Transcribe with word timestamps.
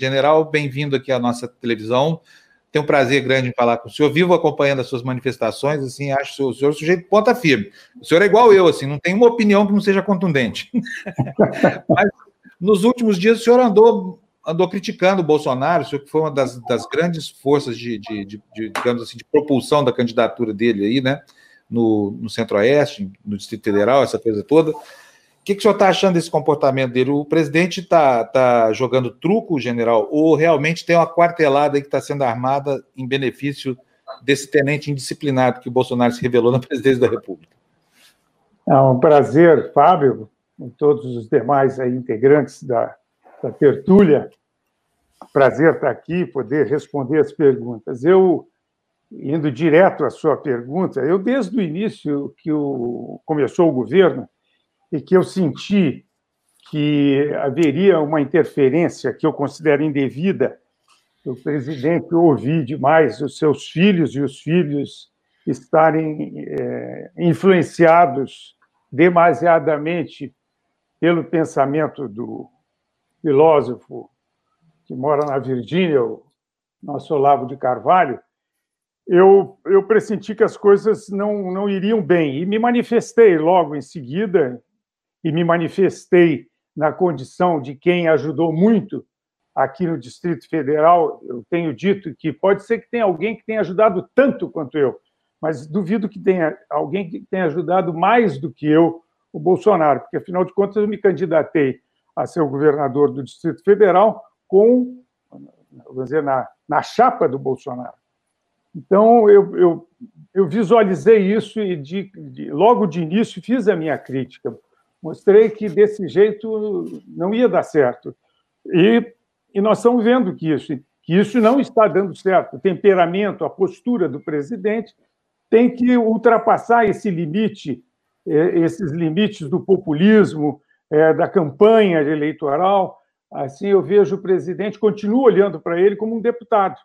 General, 0.00 0.44
bem-vindo 0.44 0.94
aqui 0.94 1.10
à 1.10 1.18
nossa 1.18 1.48
televisão. 1.48 2.20
Tenho 2.70 2.84
um 2.84 2.86
prazer 2.86 3.20
grande 3.20 3.48
em 3.48 3.52
falar 3.52 3.78
com 3.78 3.88
o 3.88 3.92
senhor. 3.92 4.12
Vivo 4.12 4.32
acompanhando 4.32 4.78
as 4.78 4.86
suas 4.86 5.02
manifestações, 5.02 5.82
assim, 5.82 6.12
acho 6.12 6.48
o 6.48 6.54
senhor 6.54 6.72
sujeito 6.72 7.08
ponta 7.08 7.34
firme. 7.34 7.72
O 8.00 8.04
senhor 8.04 8.22
é 8.22 8.26
igual 8.26 8.52
eu, 8.52 8.68
assim, 8.68 8.86
não 8.86 9.00
tem 9.00 9.12
uma 9.12 9.26
opinião 9.26 9.66
que 9.66 9.72
não 9.72 9.80
seja 9.80 10.00
contundente. 10.00 10.70
Mas 11.88 12.08
nos 12.60 12.84
últimos 12.84 13.18
dias 13.18 13.40
o 13.40 13.42
senhor 13.42 13.58
andou 13.58 14.22
andou 14.46 14.68
criticando 14.68 15.20
o 15.20 15.24
Bolsonaro, 15.24 15.82
o 15.82 15.86
senhor 15.86 16.02
que 16.02 16.10
foi 16.10 16.20
uma 16.22 16.30
das, 16.30 16.58
das 16.62 16.86
grandes 16.86 17.28
forças 17.28 17.76
de, 17.76 17.98
de, 17.98 18.24
de, 18.24 18.42
de, 18.54 18.70
digamos 18.70 19.02
assim, 19.02 19.18
de 19.18 19.24
propulsão 19.24 19.84
da 19.84 19.92
candidatura 19.92 20.54
dele 20.54 20.86
aí, 20.86 21.00
né, 21.02 21.20
no, 21.68 22.12
no 22.12 22.30
Centro-Oeste, 22.30 23.10
no 23.26 23.36
Distrito 23.36 23.64
Federal, 23.64 24.02
essa 24.02 24.18
coisa 24.18 24.42
toda 24.42 24.72
que, 25.48 25.54
que 25.54 25.60
o 25.60 25.62
senhor 25.62 25.72
está 25.72 25.88
achando 25.88 26.14
desse 26.14 26.30
comportamento 26.30 26.92
dele? 26.92 27.10
O 27.10 27.24
presidente 27.24 27.80
está 27.80 28.22
tá 28.22 28.70
jogando 28.74 29.10
truco, 29.10 29.58
general, 29.58 30.06
ou 30.10 30.34
realmente 30.34 30.84
tem 30.84 30.94
uma 30.94 31.06
quartelada 31.06 31.80
que 31.80 31.86
está 31.86 32.02
sendo 32.02 32.22
armada 32.22 32.84
em 32.94 33.08
benefício 33.08 33.74
desse 34.22 34.50
tenente 34.50 34.90
indisciplinado 34.90 35.60
que 35.60 35.68
o 35.68 35.72
Bolsonaro 35.72 36.12
se 36.12 36.20
revelou 36.20 36.52
na 36.52 36.58
presidência 36.60 37.00
da 37.00 37.08
República? 37.08 37.56
É 38.68 38.76
um 38.76 39.00
prazer, 39.00 39.72
Fábio, 39.72 40.28
com 40.58 40.68
todos 40.68 41.16
os 41.16 41.30
demais 41.30 41.80
aí, 41.80 41.94
integrantes 41.94 42.62
da, 42.62 42.94
da 43.42 43.50
tertúlia. 43.50 44.28
Prazer 45.32 45.76
estar 45.76 45.88
aqui, 45.88 46.26
poder 46.26 46.66
responder 46.66 47.20
as 47.20 47.32
perguntas. 47.32 48.04
Eu, 48.04 48.46
indo 49.10 49.50
direto 49.50 50.04
à 50.04 50.10
sua 50.10 50.36
pergunta, 50.36 51.00
eu, 51.00 51.18
desde 51.18 51.56
o 51.56 51.62
início 51.62 52.34
que 52.36 52.52
o, 52.52 53.18
começou 53.24 53.70
o 53.70 53.72
governo, 53.72 54.28
e 54.90 55.00
que 55.00 55.16
eu 55.16 55.22
senti 55.22 56.04
que 56.70 57.32
haveria 57.40 58.00
uma 58.00 58.20
interferência 58.20 59.12
que 59.12 59.26
eu 59.26 59.32
considero 59.32 59.82
indevida, 59.82 60.58
o 61.24 61.36
presidente 61.36 62.14
ouvir 62.14 62.64
demais 62.64 63.20
os 63.20 63.36
seus 63.36 63.68
filhos 63.68 64.14
e 64.14 64.20
os 64.20 64.40
filhos 64.40 65.10
estarem 65.46 66.44
é, 66.58 67.10
influenciados 67.18 68.56
demasiadamente 68.90 70.34
pelo 70.98 71.24
pensamento 71.24 72.08
do 72.08 72.48
filósofo 73.20 74.10
que 74.86 74.94
mora 74.94 75.26
na 75.26 75.38
Virgínia, 75.38 76.02
o 76.02 76.24
nosso 76.82 77.14
Olavo 77.14 77.46
de 77.46 77.58
Carvalho, 77.58 78.18
eu, 79.06 79.58
eu 79.66 79.86
pressenti 79.86 80.34
que 80.34 80.44
as 80.44 80.56
coisas 80.56 81.08
não, 81.10 81.52
não 81.52 81.68
iriam 81.68 82.00
bem 82.00 82.38
e 82.38 82.46
me 82.46 82.58
manifestei 82.58 83.36
logo 83.36 83.76
em 83.76 83.82
seguida 83.82 84.62
e 85.22 85.32
me 85.32 85.44
manifestei 85.44 86.46
na 86.76 86.92
condição 86.92 87.60
de 87.60 87.74
quem 87.74 88.08
ajudou 88.08 88.52
muito 88.52 89.04
aqui 89.54 89.86
no 89.86 89.98
Distrito 89.98 90.48
Federal. 90.48 91.20
Eu 91.24 91.44
tenho 91.50 91.74
dito 91.74 92.14
que 92.14 92.32
pode 92.32 92.64
ser 92.64 92.78
que 92.78 92.90
tenha 92.90 93.04
alguém 93.04 93.36
que 93.36 93.44
tenha 93.44 93.60
ajudado 93.60 94.08
tanto 94.14 94.48
quanto 94.48 94.78
eu, 94.78 94.98
mas 95.40 95.66
duvido 95.66 96.08
que 96.08 96.20
tenha 96.20 96.56
alguém 96.70 97.08
que 97.08 97.26
tenha 97.30 97.46
ajudado 97.46 97.92
mais 97.92 98.38
do 98.38 98.52
que 98.52 98.66
eu, 98.66 99.02
o 99.32 99.38
Bolsonaro, 99.38 100.00
porque 100.00 100.16
afinal 100.16 100.44
de 100.44 100.54
contas 100.54 100.76
eu 100.76 100.88
me 100.88 100.96
candidatei 100.96 101.80
a 102.16 102.26
ser 102.26 102.40
o 102.40 102.48
governador 102.48 103.12
do 103.12 103.22
Distrito 103.22 103.62
Federal 103.62 104.22
com, 104.46 105.02
vamos 105.30 106.04
dizer, 106.04 106.22
na, 106.22 106.48
na 106.68 106.82
chapa 106.82 107.28
do 107.28 107.38
Bolsonaro. 107.38 107.94
Então, 108.74 109.28
eu, 109.28 109.56
eu, 109.56 109.88
eu 110.34 110.48
visualizei 110.48 111.34
isso 111.34 111.60
e, 111.60 111.76
de, 111.76 112.10
de, 112.16 112.50
logo 112.50 112.86
de 112.86 113.02
início, 113.02 113.42
fiz 113.42 113.68
a 113.68 113.76
minha 113.76 113.98
crítica 113.98 114.56
mostrei 115.02 115.50
que 115.50 115.68
desse 115.68 116.08
jeito 116.08 117.02
não 117.06 117.32
ia 117.32 117.48
dar 117.48 117.62
certo. 117.62 118.14
E, 118.66 119.14
e 119.54 119.60
nós 119.60 119.78
estamos 119.78 120.04
vendo 120.04 120.34
que 120.34 120.50
isso, 120.50 120.78
que 121.02 121.14
isso 121.14 121.40
não 121.40 121.60
está 121.60 121.86
dando 121.88 122.16
certo. 122.16 122.56
O 122.56 122.60
temperamento, 122.60 123.44
a 123.44 123.50
postura 123.50 124.08
do 124.08 124.20
presidente 124.20 124.94
tem 125.48 125.74
que 125.74 125.96
ultrapassar 125.96 126.84
esse 126.86 127.10
limite, 127.10 127.82
é, 128.26 128.58
esses 128.58 128.92
limites 128.92 129.48
do 129.48 129.60
populismo, 129.60 130.60
é, 130.90 131.14
da 131.14 131.28
campanha 131.28 132.00
eleitoral. 132.00 132.98
Assim, 133.30 133.68
eu 133.68 133.82
vejo 133.82 134.16
o 134.16 134.22
presidente, 134.22 134.78
continuo 134.78 135.22
olhando 135.22 135.60
para 135.60 135.80
ele 135.80 135.96
como 135.96 136.16
um 136.16 136.20
deputado. 136.20 136.78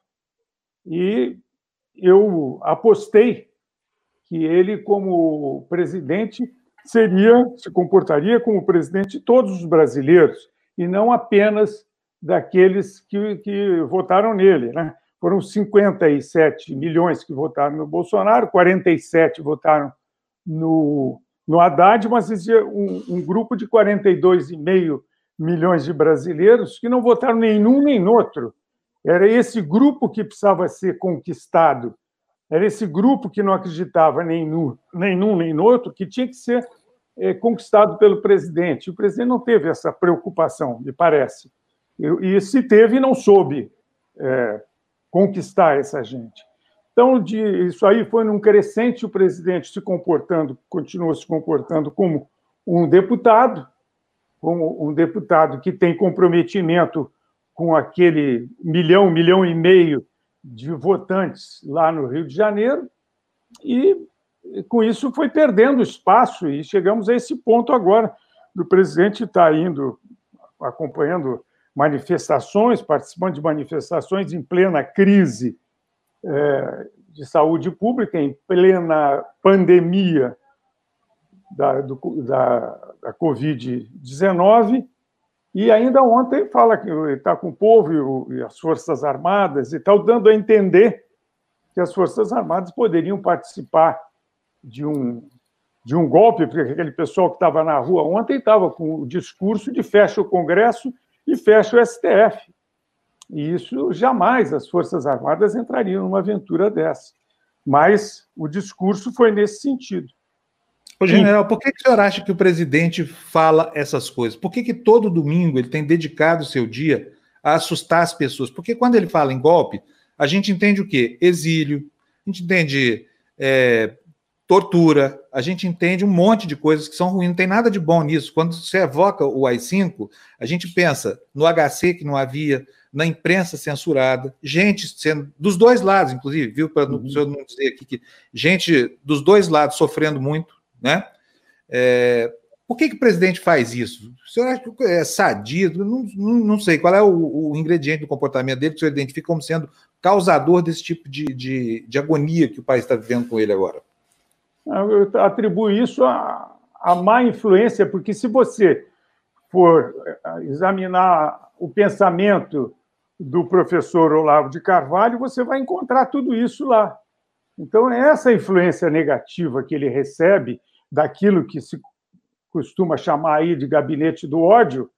E 0.86 1.38
eu 1.96 2.60
apostei 2.64 3.50
que 4.26 4.44
ele, 4.44 4.78
como 4.78 5.66
presidente, 5.70 6.52
seria, 6.86 7.46
se 7.58 7.72
comportaria 7.72 8.40
como 8.40 8.66
presidente 8.66 9.18
de 9.18 9.20
todos 9.20 9.52
os 9.52 9.66
brasileiros 9.66 10.38
e 10.78 10.88
não 10.88 11.12
apenas 11.12 11.86
daqueles 12.22 13.00
que, 13.02 13.38
que 13.38 13.82
votaram 13.90 14.34
nele. 14.34 14.72
Né? 14.72 14.94
Foram 15.20 15.42
57 15.42 16.76
milhões 16.76 17.24
que 17.24 17.34
votaram 17.34 17.78
no 17.78 17.88
Bolsonaro, 17.88 18.48
47 18.48 19.42
votaram 19.42 19.92
no, 20.46 21.22
no 21.48 21.60
Haddad, 21.60 22.08
mas 22.10 22.30
existia 22.30 22.66
um, 22.66 23.04
um 23.10 23.26
grupo 23.26 23.56
de 23.56 23.68
42,5 23.68 25.02
milhões 25.38 25.84
de 25.84 25.94
brasileiros 25.94 26.80
que 26.80 26.90
não 26.90 27.02
votaram 27.02 27.38
nem 27.38 27.60
num 27.60 27.82
nem 27.82 28.00
no 28.00 28.14
outro. 28.14 28.54
Era 29.06 29.28
esse 29.28 29.62
grupo 29.62 30.10
que 30.10 30.24
precisava 30.24 30.68
ser 30.68 30.98
conquistado 30.98 31.96
era 32.50 32.66
esse 32.66 32.86
grupo 32.86 33.30
que 33.30 33.42
não 33.42 33.54
acreditava 33.54 34.24
nem, 34.24 34.48
no, 34.48 34.78
nem 34.94 35.16
num 35.16 35.36
nem 35.36 35.54
no 35.54 35.64
outro, 35.64 35.92
que 35.92 36.06
tinha 36.06 36.28
que 36.28 36.36
ser 36.36 36.68
é, 37.18 37.34
conquistado 37.34 37.98
pelo 37.98 38.22
presidente. 38.22 38.90
O 38.90 38.96
presidente 38.96 39.28
não 39.28 39.40
teve 39.40 39.70
essa 39.70 39.92
preocupação, 39.92 40.80
me 40.80 40.92
parece. 40.92 41.52
E, 42.00 42.36
e 42.36 42.42
se 42.42 42.64
teve, 42.64 43.00
não 43.00 43.14
soube 43.14 43.72
é, 44.20 44.62
conquistar 45.10 45.80
essa 45.80 46.04
gente. 46.04 46.44
Então, 46.92 47.20
de, 47.20 47.40
isso 47.66 47.86
aí 47.86 48.06
foi 48.06 48.24
num 48.24 48.40
crescente, 48.40 49.06
o 49.06 49.10
presidente 49.10 49.72
se 49.72 49.82
comportando, 49.82 50.58
continuou 50.70 51.14
se 51.16 51.26
comportando 51.26 51.90
como 51.90 52.30
um 52.66 52.88
deputado, 52.88 53.68
como 54.40 54.88
um 54.88 54.94
deputado 54.94 55.60
que 55.60 55.72
tem 55.72 55.98
comprometimento 55.98 57.12
com 57.54 57.76
aquele 57.76 58.48
milhão, 58.64 59.10
milhão 59.10 59.46
e 59.46 59.56
meio 59.56 60.06
de 60.44 60.72
votantes 60.72 61.62
lá 61.66 61.92
no 61.92 62.08
Rio 62.08 62.28
de 62.28 62.36
Janeiro, 62.36 62.90
e 63.64 63.98
com 64.68 64.84
isso 64.84 65.12
foi 65.12 65.30
perdendo 65.30 65.82
espaço, 65.82 66.50
e 66.50 66.64
chegamos 66.64 67.08
a 67.08 67.16
esse 67.16 67.36
ponto 67.36 67.72
agora 67.72 68.14
do 68.54 68.66
presidente 68.66 69.24
estar 69.24 69.52
tá 69.52 69.58
indo, 69.58 70.00
acompanhando 70.62 71.44
manifestações, 71.76 72.82
participando 72.82 73.36
de 73.36 73.42
manifestações 73.42 74.34
em 74.34 74.42
plena 74.42 74.84
crise 74.84 75.58
é, 76.24 76.90
de 77.10 77.26
saúde 77.26 77.72
pública, 77.72 78.20
em 78.20 78.38
plena 78.48 79.24
pandemia 79.42 80.38
da, 81.52 81.82
do, 81.82 82.00
da, 82.24 82.60
da 83.02 83.14
Covid-19, 83.14 84.88
e 85.54 85.70
ainda 85.72 86.02
ontem 86.02 86.48
fala 86.48 86.78
que 86.78 86.90
está 87.12 87.36
com 87.36 87.50
o 87.50 87.56
povo 87.56 88.34
e, 88.34 88.42
as 88.42 88.60
Forças 88.60 89.04
Armadas 89.04 89.72
e 89.72 89.80
tal, 89.80 90.04
dando 90.04 90.28
a 90.28 90.34
entender 90.34 91.06
que 91.74 91.80
as 91.80 91.94
Forças 91.94 92.34
Armadas 92.34 92.72
poderiam 92.72 93.22
participar 93.22 94.00
de 94.64 94.84
um, 94.84 95.28
de 95.86 95.96
um 95.96 96.10
golpe, 96.10 96.48
porque 96.48 96.72
aquele 96.72 96.92
pessoal 96.92 97.30
que 97.30 97.36
estava 97.36 97.64
na 97.64 97.78
rua 97.78 98.04
ontem 98.04 98.38
estava 98.38 98.72
com 98.72 99.02
o 99.02 99.06
discurso 99.06 99.72
de 99.72 99.84
fecha 99.84 100.22
o 100.22 100.26
Congresso 100.26 100.92
e 101.28 101.36
fecha 101.36 101.80
o 101.80 101.86
STF. 101.86 102.52
E 103.30 103.54
isso 103.54 103.94
jamais 103.94 104.54
as 104.54 104.68
Forças 104.68 105.06
Armadas 105.06 105.56
entrariam 105.56 106.04
numa 106.04 106.20
aventura 106.20 106.70
dessa. 106.72 107.14
Mas 107.66 108.28
o 108.36 108.48
discurso 108.48 109.14
foi 109.14 109.32
nesse 109.32 109.62
sentido. 109.62 110.08
Ô, 111.00 111.08
general, 111.08 111.48
por 111.48 111.60
que, 111.60 111.72
que 111.72 111.82
o 111.82 111.84
senhor 111.84 112.00
acha 112.00 112.24
que 112.24 112.32
o 112.32 112.36
presidente 112.36 113.04
fala 113.04 113.72
essas 113.76 114.10
coisas? 114.10 114.40
Por 114.40 114.52
que, 114.52 114.64
que 114.64 114.74
todo 114.74 115.10
domingo 115.10 115.60
ele 115.60 115.68
tem 115.68 115.86
dedicado 115.86 116.44
o 116.44 116.46
seu 116.46 116.66
dia 116.66 117.12
a 117.44 117.56
assustar 117.56 118.04
as 118.04 118.14
pessoas? 118.14 118.50
Porque 118.50 118.74
quando 118.74 118.96
ele 118.96 119.08
fala 119.08 119.34
em 119.34 119.40
golpe, 119.40 119.82
a 120.18 120.26
gente 120.26 120.52
entende 120.52 120.82
o 120.82 120.88
quê? 120.88 121.18
Exílio, 121.20 121.90
a 122.26 122.30
gente 122.30 122.44
entende 122.44 123.06
é, 123.38 123.98
tortura, 124.48 125.20
a 125.32 125.42
gente 125.42 125.68
entende 125.68 126.06
um 126.06 126.10
monte 126.10 126.46
de 126.46 126.56
coisas 126.56 126.88
que 126.88 126.96
são 126.96 127.10
ruins, 127.10 127.30
não 127.30 127.36
tem 127.36 127.48
nada 127.48 127.70
de 127.72 127.80
bom 127.80 128.04
nisso. 128.04 128.34
Quando 128.34 128.54
você 128.54 128.78
evoca 128.78 129.26
o 129.26 129.48
AI-5, 129.48 130.10
a 130.40 130.46
gente 130.46 130.68
pensa 130.70 131.20
no 131.34 131.46
HC 131.46 131.96
que 131.96 132.06
não 132.06 132.16
havia, 132.16 132.66
na 132.94 133.06
imprensa 133.06 133.58
censurada, 133.58 134.36
gente 134.42 134.88
sendo 134.88 135.34
dos 135.40 135.58
dois 135.58 135.82
lados, 135.82 136.14
inclusive, 136.14 136.52
viu? 136.52 136.70
Para 136.70 136.90
uhum. 136.90 137.04
o 137.04 137.10
senhor 137.10 137.28
não 137.28 137.44
dizer 137.44 137.70
aqui 137.70 137.84
que 137.84 138.02
gente 138.32 138.98
dos 139.04 139.24
dois 139.24 139.48
lados 139.48 139.78
sofrendo 139.78 140.22
muito, 140.22 140.54
né? 140.84 141.08
É, 141.70 142.32
por 142.68 142.78
que, 142.78 142.90
que 142.90 142.96
o 142.96 143.00
presidente 143.00 143.40
faz 143.40 143.74
isso? 143.74 144.14
O 144.26 144.30
senhor 144.30 144.48
acha 144.48 144.62
que 144.62 144.84
é 144.84 145.04
sadio? 145.04 145.78
Não, 145.78 146.06
não, 146.16 146.34
não 146.46 146.60
sei 146.60 146.78
qual 146.78 146.94
é 146.94 147.02
o, 147.02 147.52
o, 147.52 147.56
ingrediente 147.56 148.02
do 148.02 148.08
comportamento 148.08 148.60
dele 148.60 148.72
que 148.72 148.78
o 148.78 148.80
senhor 148.80 148.92
identifica 148.92 149.28
como 149.28 149.42
sendo 149.42 149.70
causador 150.02 150.62
desse 150.62 150.84
tipo 150.84 151.10
de, 151.10 151.26
de, 151.26 151.86
de 151.88 152.00
agonia 152.00 152.48
que 152.48 152.60
o 152.60 152.64
país 152.64 152.84
está 152.84 152.96
vivendo 152.96 153.28
com 153.28 153.40
ele 153.40 153.54
agora. 153.54 153.82
Eu 154.66 155.10
atribuo 155.22 155.70
isso 155.70 156.04
à, 156.04 156.56
à 156.82 156.96
má 156.96 157.24
influência, 157.24 157.86
porque 157.86 158.14
se 158.14 158.28
você 158.28 158.86
for 159.50 159.94
examinar 160.42 161.50
o 161.60 161.70
pensamento 161.70 162.74
do 163.20 163.46
professor 163.46 164.14
Olavo 164.14 164.50
de 164.50 164.60
Carvalho, 164.60 165.20
você 165.20 165.44
vai 165.44 165.60
encontrar 165.60 166.08
tudo 166.08 166.34
isso 166.34 166.66
lá. 166.66 166.98
Então, 167.58 167.92
é 167.92 168.10
essa 168.10 168.34
influência 168.34 168.90
negativa 168.90 169.64
que 169.64 169.76
ele 169.76 169.88
recebe 169.88 170.60
daquilo 170.94 171.48
que 171.48 171.60
se 171.60 171.82
costuma 172.52 172.96
chamar 172.98 173.38
aí 173.38 173.56
de 173.56 173.66
gabinete 173.66 174.28
do 174.28 174.40
ódio, 174.40 174.92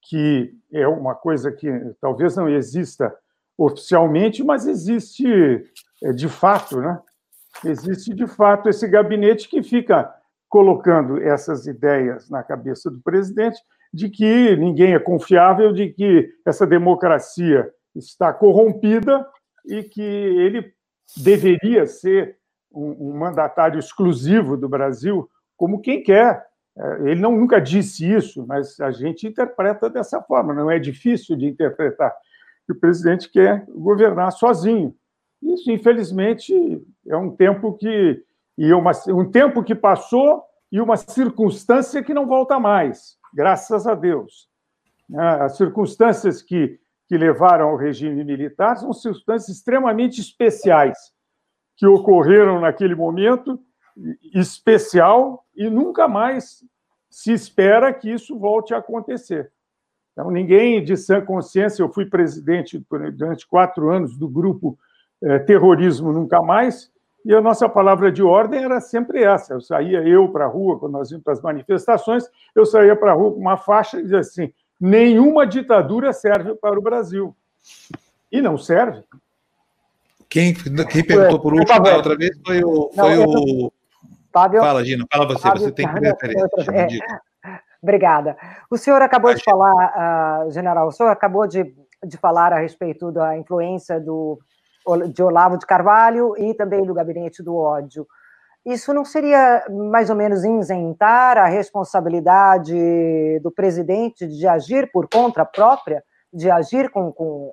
que 0.00 0.54
é 0.72 0.86
uma 0.86 1.12
coisa 1.12 1.50
que 1.50 1.68
talvez 2.00 2.36
não 2.36 2.48
exista 2.48 3.12
oficialmente, 3.58 4.44
mas 4.44 4.64
existe 4.64 5.26
é, 6.04 6.12
de 6.12 6.28
fato, 6.28 6.80
né? 6.80 7.00
Existe 7.64 8.14
de 8.14 8.28
fato 8.28 8.68
esse 8.68 8.86
gabinete 8.86 9.48
que 9.48 9.60
fica 9.60 10.14
colocando 10.48 11.20
essas 11.20 11.66
ideias 11.66 12.30
na 12.30 12.44
cabeça 12.44 12.88
do 12.88 13.00
presidente 13.00 13.60
de 13.92 14.08
que 14.08 14.54
ninguém 14.54 14.94
é 14.94 15.00
confiável, 15.00 15.72
de 15.72 15.88
que 15.88 16.32
essa 16.46 16.64
democracia 16.64 17.68
está 17.94 18.32
corrompida 18.32 19.26
e 19.66 19.82
que 19.82 20.00
ele 20.00 20.72
deveria 21.16 21.86
ser 21.88 22.38
um, 22.72 23.10
um 23.10 23.18
mandatário 23.18 23.80
exclusivo 23.80 24.56
do 24.56 24.68
Brasil, 24.68 25.28
como 25.60 25.78
quem 25.78 26.02
quer. 26.02 26.42
É, 26.74 27.10
ele 27.10 27.20
não, 27.20 27.36
nunca 27.36 27.60
disse 27.60 28.10
isso, 28.10 28.46
mas 28.46 28.80
a 28.80 28.90
gente 28.90 29.26
interpreta 29.26 29.90
dessa 29.90 30.22
forma, 30.22 30.54
não 30.54 30.70
é 30.70 30.78
difícil 30.78 31.36
de 31.36 31.44
interpretar 31.44 32.16
que 32.64 32.72
o 32.72 32.80
presidente 32.80 33.30
quer 33.30 33.66
governar 33.68 34.32
sozinho. 34.32 34.94
Isso, 35.42 35.70
infelizmente, 35.70 36.54
é 37.06 37.14
um 37.14 37.30
tempo 37.36 37.74
que 37.74 38.24
e 38.56 38.72
uma, 38.72 38.92
um 39.08 39.30
tempo 39.30 39.62
que 39.62 39.74
passou 39.74 40.42
e 40.72 40.80
uma 40.80 40.96
circunstância 40.96 42.02
que 42.02 42.14
não 42.14 42.26
volta 42.26 42.58
mais, 42.58 43.16
graças 43.34 43.86
a 43.86 43.94
Deus. 43.94 44.48
Né? 45.08 45.22
As 45.42 45.56
circunstâncias 45.56 46.40
que, 46.40 46.78
que 47.06 47.18
levaram 47.18 47.68
ao 47.68 47.76
regime 47.76 48.24
militar 48.24 48.76
são 48.76 48.92
circunstâncias 48.92 49.56
extremamente 49.56 50.20
especiais 50.20 50.98
que 51.76 51.86
ocorreram 51.86 52.60
naquele 52.60 52.94
momento 52.94 53.58
especial 54.34 55.44
e 55.54 55.68
nunca 55.68 56.08
mais 56.08 56.64
se 57.08 57.32
espera 57.32 57.92
que 57.92 58.10
isso 58.10 58.38
volte 58.38 58.72
a 58.72 58.78
acontecer. 58.78 59.50
Então, 60.12 60.30
ninguém 60.30 60.82
de 60.82 60.96
sã 60.96 61.20
consciência, 61.20 61.82
eu 61.82 61.88
fui 61.88 62.06
presidente 62.06 62.84
durante 63.12 63.46
quatro 63.46 63.90
anos 63.90 64.16
do 64.16 64.28
grupo 64.28 64.78
eh, 65.22 65.38
Terrorismo 65.40 66.12
Nunca 66.12 66.42
Mais, 66.42 66.90
e 67.24 67.34
a 67.34 67.40
nossa 67.40 67.68
palavra 67.68 68.10
de 68.10 68.22
ordem 68.22 68.64
era 68.64 68.80
sempre 68.80 69.22
essa. 69.22 69.54
Eu 69.54 69.60
saía 69.60 70.02
eu 70.06 70.28
para 70.30 70.44
a 70.44 70.48
rua, 70.48 70.78
quando 70.78 70.92
nós 70.92 71.10
íamos 71.10 71.24
para 71.24 71.34
as 71.34 71.42
manifestações, 71.42 72.24
eu 72.54 72.64
saía 72.64 72.96
para 72.96 73.12
a 73.12 73.14
rua 73.14 73.32
com 73.32 73.40
uma 73.40 73.56
faixa 73.56 73.98
e 73.98 74.02
dizia 74.02 74.20
assim: 74.20 74.52
nenhuma 74.80 75.46
ditadura 75.46 76.12
serve 76.12 76.54
para 76.54 76.78
o 76.78 76.82
Brasil. 76.82 77.36
E 78.32 78.40
não 78.40 78.56
serve. 78.56 79.02
Quem, 80.28 80.54
quem 80.54 81.04
perguntou 81.04 81.40
por 81.40 81.52
último 81.52 81.82
da 81.82 81.96
outra 81.96 82.16
vez 82.16 82.38
foi 82.44 82.64
o. 82.64 82.90
Foi 82.94 83.16
não, 83.16 83.24
o... 83.26 83.72
Fábio, 84.32 84.60
fala, 84.60 84.84
Gina, 84.84 85.04
fala 85.12 85.26
você, 85.26 85.42
Fábio, 85.42 85.62
você 85.62 85.72
tem 85.72 85.86
que 85.86 85.98
referência. 86.00 86.48
É, 86.72 87.50
obrigada. 87.82 88.36
O 88.70 88.76
senhor 88.76 89.02
acabou 89.02 89.34
de 89.34 89.42
falar, 89.42 90.46
uh, 90.46 90.50
general, 90.50 90.88
o 90.88 90.92
senhor 90.92 91.10
acabou 91.10 91.46
de, 91.46 91.74
de 92.04 92.16
falar 92.16 92.52
a 92.52 92.58
respeito 92.58 93.10
da 93.10 93.36
influência 93.36 94.00
do, 94.00 94.38
de 95.12 95.22
Olavo 95.22 95.58
de 95.58 95.66
Carvalho 95.66 96.34
e 96.38 96.54
também 96.54 96.84
do 96.84 96.94
gabinete 96.94 97.42
do 97.42 97.56
ódio. 97.56 98.06
Isso 98.64 98.92
não 98.92 99.04
seria 99.04 99.64
mais 99.68 100.10
ou 100.10 100.16
menos 100.16 100.44
isentar 100.44 101.38
a 101.38 101.46
responsabilidade 101.46 102.74
do 103.42 103.50
presidente 103.50 104.26
de 104.26 104.46
agir 104.46 104.90
por 104.92 105.08
conta 105.08 105.44
própria, 105.44 106.04
de 106.32 106.50
agir 106.50 106.90
com, 106.90 107.10
com 107.10 107.52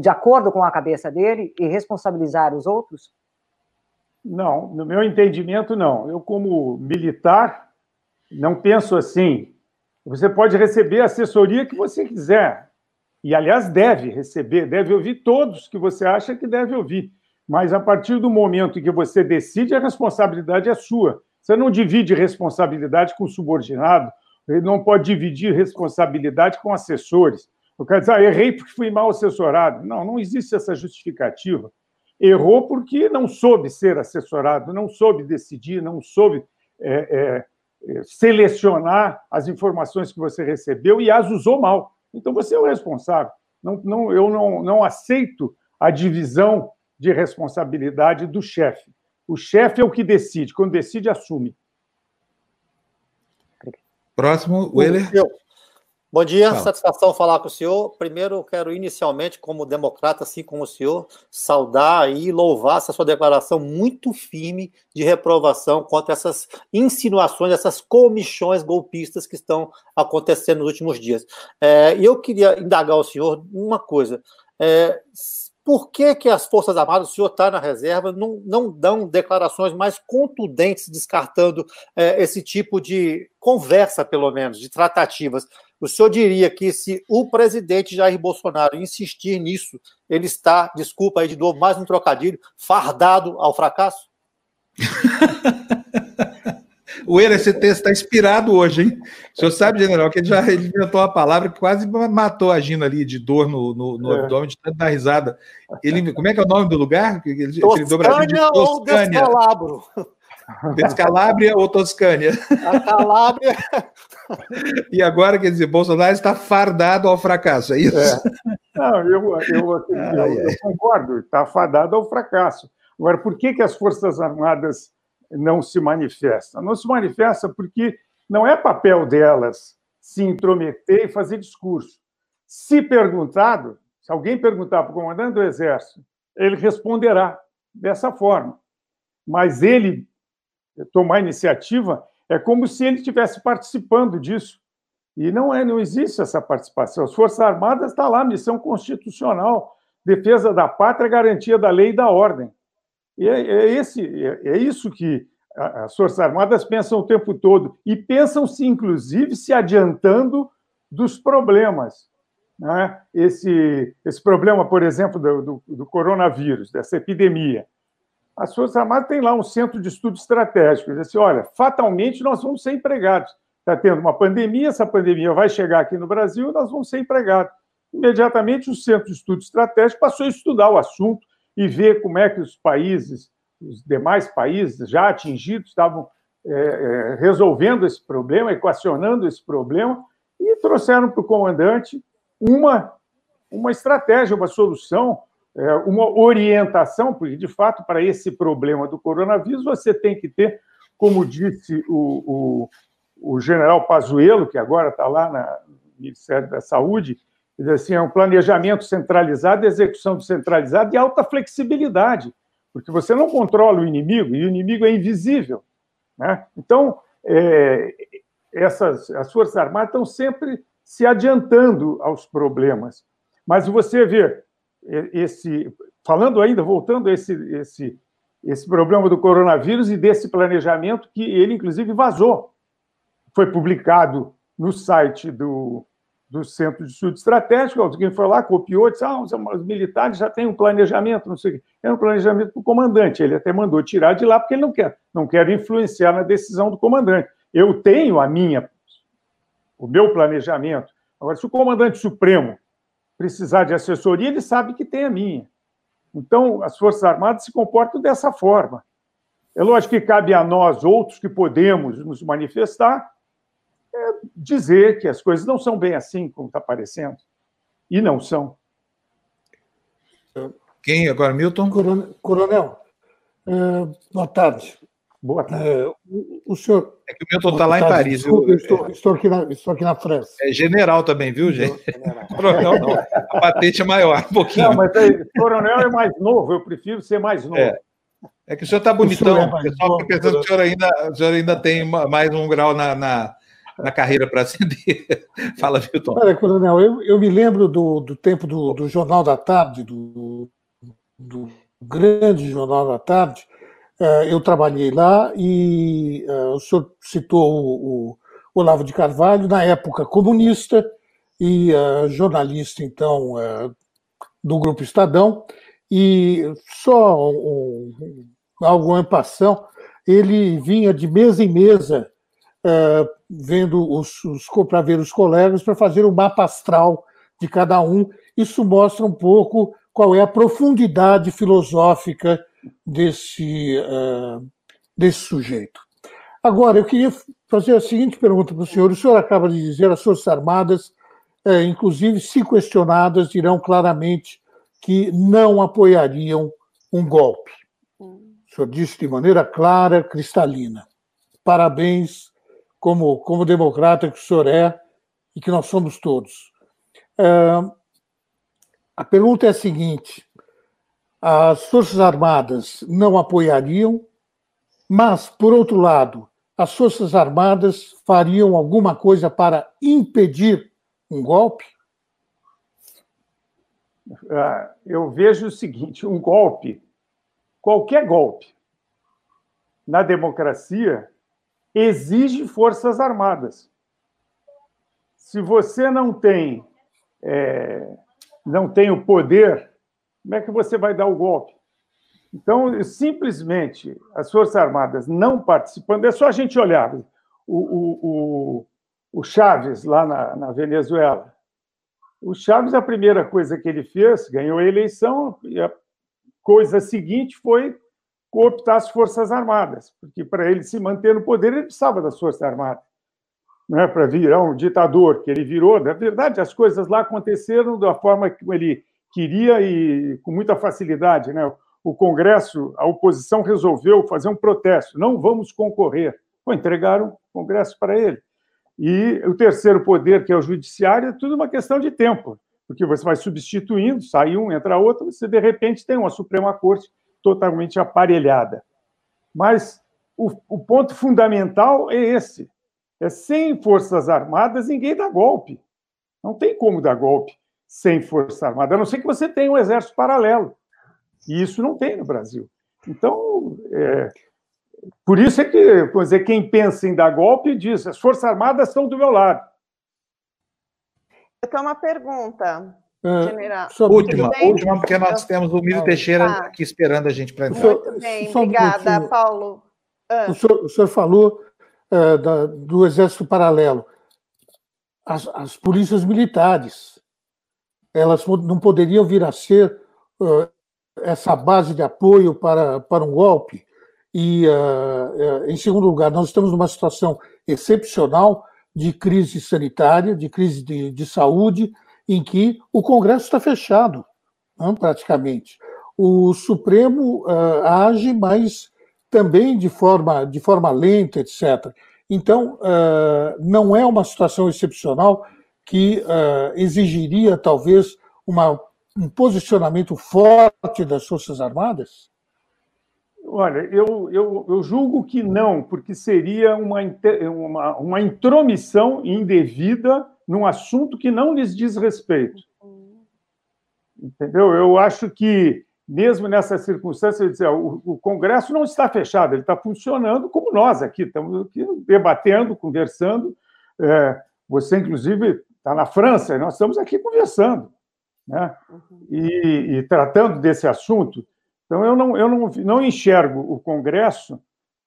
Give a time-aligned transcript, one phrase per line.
[0.00, 3.10] de acordo com a cabeça dele e responsabilizar os outros?
[4.24, 6.08] Não, no meu entendimento, não.
[6.08, 7.68] Eu, como militar,
[8.32, 9.54] não penso assim.
[10.06, 12.70] Você pode receber a assessoria que você quiser.
[13.22, 17.12] E, aliás, deve receber, deve ouvir todos que você acha que deve ouvir.
[17.46, 21.22] Mas, a partir do momento em que você decide, a responsabilidade é sua.
[21.40, 24.10] Você não divide responsabilidade com subordinado,
[24.48, 27.48] ele não pode dividir responsabilidade com assessores.
[27.78, 29.84] Eu quero dizer, ah, errei porque fui mal assessorado.
[29.86, 31.70] Não, não existe essa justificativa.
[32.20, 36.44] Errou porque não soube ser assessorado, não soube decidir, não soube
[36.80, 37.46] é, é,
[37.88, 41.92] é, selecionar as informações que você recebeu e as usou mal.
[42.12, 43.32] Então você é o responsável.
[43.62, 48.92] Não, não, eu não, não aceito a divisão de responsabilidade do chefe.
[49.26, 51.56] O chefe é o que decide, quando decide, assume.
[54.14, 55.10] Próximo, Weller.
[55.12, 55.26] Eu,
[56.14, 56.62] Bom dia, Fala.
[56.62, 57.90] satisfação falar com o senhor.
[57.98, 63.04] Primeiro, eu quero inicialmente, como democrata, assim como o senhor, saudar e louvar essa sua
[63.04, 70.68] declaração muito firme de reprovação contra essas insinuações, essas comichões golpistas que estão acontecendo nos
[70.68, 71.26] últimos dias.
[71.60, 74.22] É, e eu queria indagar o senhor uma coisa.
[74.62, 75.00] É,
[75.64, 79.72] por que, que as Forças Armadas, o senhor está na reserva, não, não dão declarações
[79.72, 81.66] mais contundentes descartando
[81.96, 85.46] é, esse tipo de conversa, pelo menos, de tratativas?
[85.80, 89.78] O senhor diria que se o presidente Jair Bolsonaro insistir nisso,
[90.08, 94.08] ele está, desculpa aí de novo, mais um trocadilho, fardado ao fracasso?
[97.06, 98.98] o esse texto está inspirado hoje, hein?
[99.36, 102.60] O senhor sabe, general, que ele já ele inventou uma palavra que quase matou a
[102.60, 104.20] Gina ali de dor no, no, no é.
[104.20, 105.38] abdômen, de tanto dar risada.
[105.82, 107.22] Ele, como é que é o nome do lugar?
[107.26, 109.84] Ele, Toscânia ele ou Descalabro?
[110.76, 112.32] Descalabria ou Toscânia?
[112.66, 113.56] A Calábria.
[114.92, 117.98] e agora, quer dizer, Bolsonaro está fardado ao fracasso, é isso?
[117.98, 118.20] É.
[118.74, 122.70] Não, eu, eu, eu, eu concordo, está fardado ao fracasso.
[122.98, 124.90] Agora, por que, que as Forças Armadas
[125.30, 126.62] não se manifestam?
[126.62, 127.96] Não se manifestam porque
[128.28, 131.98] não é papel delas se intrometer e fazer discurso.
[132.46, 136.04] Se perguntado, se alguém perguntar para o comandante do Exército,
[136.36, 137.40] ele responderá
[137.74, 138.58] dessa forma.
[139.26, 140.06] Mas ele
[140.92, 144.58] tomar iniciativa, é como se ele estivesse participando disso.
[145.16, 147.04] E não é, não existe essa participação.
[147.04, 152.08] As Forças Armadas está lá, missão constitucional, defesa da pátria, garantia da lei e da
[152.08, 152.50] ordem.
[153.16, 157.78] E é, é esse, é, é isso que as Forças Armadas pensam o tempo todo
[157.86, 160.50] e pensam-se, inclusive, se adiantando
[160.90, 162.08] dos problemas.
[162.58, 163.00] Né?
[163.12, 167.66] Esse, esse problema, por exemplo, do, do, do coronavírus, dessa epidemia
[168.36, 170.90] as Forças Armadas têm lá um centro de estudo estratégico.
[170.90, 173.32] Diz assim: olha, fatalmente nós vamos ser empregados.
[173.60, 177.52] Está tendo uma pandemia, essa pandemia vai chegar aqui no Brasil, nós vamos ser empregados.
[177.92, 181.26] imediatamente o Centro de Estudo Estratégico passou a estudar o assunto
[181.56, 183.30] e ver como é que os países,
[183.62, 186.08] os demais países já atingidos, estavam
[186.46, 190.04] é, é, resolvendo esse problema, equacionando esse problema,
[190.38, 192.04] e trouxeram para o comandante
[192.38, 192.92] uma,
[193.50, 195.22] uma estratégia, uma solução,
[195.86, 200.60] uma orientação, porque, de fato, para esse problema do coronavírus, você tem que ter,
[200.96, 202.68] como disse o,
[203.22, 207.18] o, o general Pazuello, que agora está lá no Ministério da Saúde,
[207.56, 212.34] diz assim, é um planejamento centralizado, execução descentralizada e alta flexibilidade,
[212.72, 215.62] porque você não controla o inimigo, e o inimigo é invisível.
[216.18, 216.44] Né?
[216.56, 217.94] Então, é,
[218.52, 223.04] essas, as Forças Armadas estão sempre se adiantando aos problemas.
[223.46, 224.42] Mas você vê,
[225.12, 225.72] esse,
[226.04, 227.98] falando ainda, voltando a esse, esse,
[228.42, 232.52] esse problema do coronavírus e desse planejamento que ele, inclusive, vazou.
[233.34, 235.84] Foi publicado no site do,
[236.28, 240.46] do Centro de Estudo Estratégico, alguém foi lá, copiou, disse, ah, os militares já têm
[240.46, 241.62] um planejamento, não sei o quê.
[241.82, 244.98] É um planejamento do comandante, ele até mandou tirar de lá, porque ele não quer,
[245.12, 247.28] não quer influenciar na decisão do comandante.
[247.52, 248.68] Eu tenho a minha,
[249.78, 250.92] o meu planejamento.
[251.20, 252.58] Agora, se o comandante supremo
[253.16, 255.48] precisar de assessoria, ele sabe que tem a minha.
[256.14, 258.84] Então, as Forças Armadas se comportam dessa forma.
[259.54, 263.10] É lógico que cabe a nós, outros que podemos nos manifestar,
[263.94, 267.16] é dizer que as coisas não são bem assim como está parecendo.
[267.90, 268.56] E não são.
[270.82, 271.70] Quem agora, Milton?
[271.70, 272.80] Coronel, coronel
[273.46, 274.78] uh, boa tarde.
[275.24, 275.66] Boa tarde.
[275.66, 275.96] É, o,
[276.44, 276.98] o, senhor.
[277.08, 278.18] É que o Milton está lá tarde, em Paris.
[278.18, 280.36] Desculpa, eu estou, estou, aqui na, estou aqui na França.
[280.42, 281.82] É general também, viu, gente?
[282.36, 282.92] coronel não.
[282.92, 284.68] A patente é maior, um pouquinho.
[284.68, 287.56] Não, mas aí, coronel é mais novo, eu prefiro ser mais novo.
[287.56, 287.74] É,
[288.48, 289.50] é que o senhor está bonitão.
[289.50, 292.46] O, o pessoal fica pensando que o senhor ainda, o senhor ainda tem mais um
[292.46, 293.34] grau na, na,
[293.78, 295.06] na carreira para acender.
[295.58, 296.18] Fala, Milton.
[296.18, 300.50] Olha, coronel, eu, eu me lembro do, do tempo do, do Jornal da Tarde, do,
[301.18, 301.48] do
[301.80, 303.53] grande Jornal da Tarde é,
[304.28, 308.18] eu trabalhei lá e é, o senhor citou o,
[308.56, 310.84] Olavo de Carvalho, na época comunista
[311.40, 313.34] e é, jornalista, então,
[314.42, 315.44] do Grupo Estadão,
[315.90, 317.90] e só um,
[318.62, 319.64] algo em passão,
[320.06, 322.08] ele vinha de mesa em mesa
[323.28, 327.04] vendo os, os para ver os colegas para fazer um mapa astral
[327.40, 328.08] de cada um.
[328.36, 332.44] Isso mostra um pouco qual é a profundidade filosófica
[332.86, 334.46] desse, uh,
[334.96, 335.80] desse sujeito.
[336.42, 337.10] Agora, eu queria
[337.48, 338.90] fazer a seguinte pergunta para o senhor.
[338.90, 340.92] O senhor acaba de dizer as Forças Armadas,
[341.42, 344.42] eh, inclusive, se questionadas, dirão claramente
[344.82, 346.52] que não apoiariam
[346.92, 347.50] um golpe.
[347.98, 350.86] O senhor disse de maneira clara, cristalina.
[351.42, 352.30] Parabéns,
[352.78, 354.78] como, como democrata que o senhor é
[355.34, 356.52] e que nós somos todos.
[357.18, 357.72] Uh,
[358.94, 360.26] a pergunta é a seguinte:
[361.26, 364.06] as Forças Armadas não apoiariam,
[364.86, 370.70] mas, por outro lado, as Forças Armadas fariam alguma coisa para impedir
[371.10, 371.64] um golpe?
[374.30, 376.82] Ah, eu vejo o seguinte: um golpe,
[377.58, 378.54] qualquer golpe,
[379.86, 381.10] na democracia,
[381.74, 383.70] exige Forças Armadas.
[385.16, 386.62] Se você não tem,
[387.22, 387.96] é,
[388.44, 389.73] não tem o poder
[390.24, 391.52] como é que você vai dar o golpe?
[392.32, 397.04] Então, simplesmente, as Forças Armadas não participando, é só a gente olhar o,
[397.46, 398.66] o, o,
[399.12, 401.32] o Chaves lá na, na, Venezuela.
[402.20, 405.70] O Chaves, a primeira coisa que ele fez, ganhou a eleição, e a
[406.42, 407.78] coisa seguinte foi
[408.30, 412.42] cooptar as Forças Armadas, porque para ele se manter no poder, ele precisava das Forças
[412.42, 412.82] Armadas.
[413.66, 415.80] Né, para virar um ditador que ele virou.
[415.80, 421.32] Na verdade, as coisas lá aconteceram da forma que ele queria e com muita facilidade,
[421.32, 421.50] né?
[421.84, 426.18] O Congresso, a oposição resolveu fazer um protesto, não vamos concorrer.
[426.44, 428.20] Pô, entregaram o Congresso para ele.
[428.76, 432.84] E o terceiro poder, que é o judiciário, é tudo uma questão de tempo, porque
[432.84, 436.90] você vai substituindo, sai um, entra outro, você de repente tem uma Suprema Corte
[437.22, 438.64] totalmente aparelhada.
[439.32, 439.80] Mas
[440.16, 442.50] o, o ponto fundamental é esse:
[442.98, 445.60] é sem Forças Armadas ninguém dá golpe.
[446.22, 447.38] Não tem como dar golpe
[447.74, 450.56] sem Força Armada, a não ser que você tenha um exército paralelo.
[451.26, 452.48] E isso não tem no Brasil.
[452.86, 454.12] Então, é,
[455.04, 458.86] por isso é que, dizer, quem pensa em dar golpe diz: as Forças Armadas estão
[458.86, 459.44] do meu lado.
[461.42, 463.68] Eu tenho uma pergunta, é, general.
[463.80, 466.38] última, última, porque nós temos o Miro Teixeira ah.
[466.46, 467.60] aqui esperando a gente para entrar.
[467.60, 469.62] Muito bem, obrigada, um Paulo.
[470.08, 470.26] Ah.
[470.28, 471.42] O, senhor, o, senhor, falou
[471.90, 473.84] uh, da, do Exército Paralelo.
[475.04, 476.93] As, as polícias militares
[477.94, 479.80] elas não poderiam vir a ser
[480.20, 480.48] uh,
[481.00, 483.64] essa base de apoio para, para um golpe.
[484.12, 490.62] E, uh, em segundo lugar, nós estamos numa situação excepcional de crise sanitária, de crise
[490.62, 491.72] de, de saúde,
[492.08, 494.04] em que o Congresso está fechado,
[494.58, 495.56] né, praticamente.
[495.96, 498.70] O Supremo uh, age, mas
[499.08, 501.72] também de forma, de forma lenta, etc.
[502.10, 502.58] Então,
[503.38, 505.24] não é uma situação excepcional
[505.64, 508.60] que uh, exigiria, talvez, uma,
[508.96, 512.10] um posicionamento forte das Forças Armadas?
[513.26, 516.80] Olha, eu, eu, eu julgo que não, porque seria uma,
[517.30, 522.42] uma, uma intromissão indevida num assunto que não lhes diz respeito.
[524.00, 524.52] Entendeu?
[524.52, 529.56] Eu acho que, mesmo nessa circunstância, dizer, o, o Congresso não está fechado, ele está
[529.56, 533.34] funcionando como nós aqui, estamos aqui debatendo, conversando.
[533.80, 537.72] É, você, inclusive, está na França, e nós estamos aqui conversando
[538.28, 538.54] né?
[539.10, 541.26] e, e tratando desse assunto.
[541.64, 544.38] Então, eu não, eu não, não enxergo o Congresso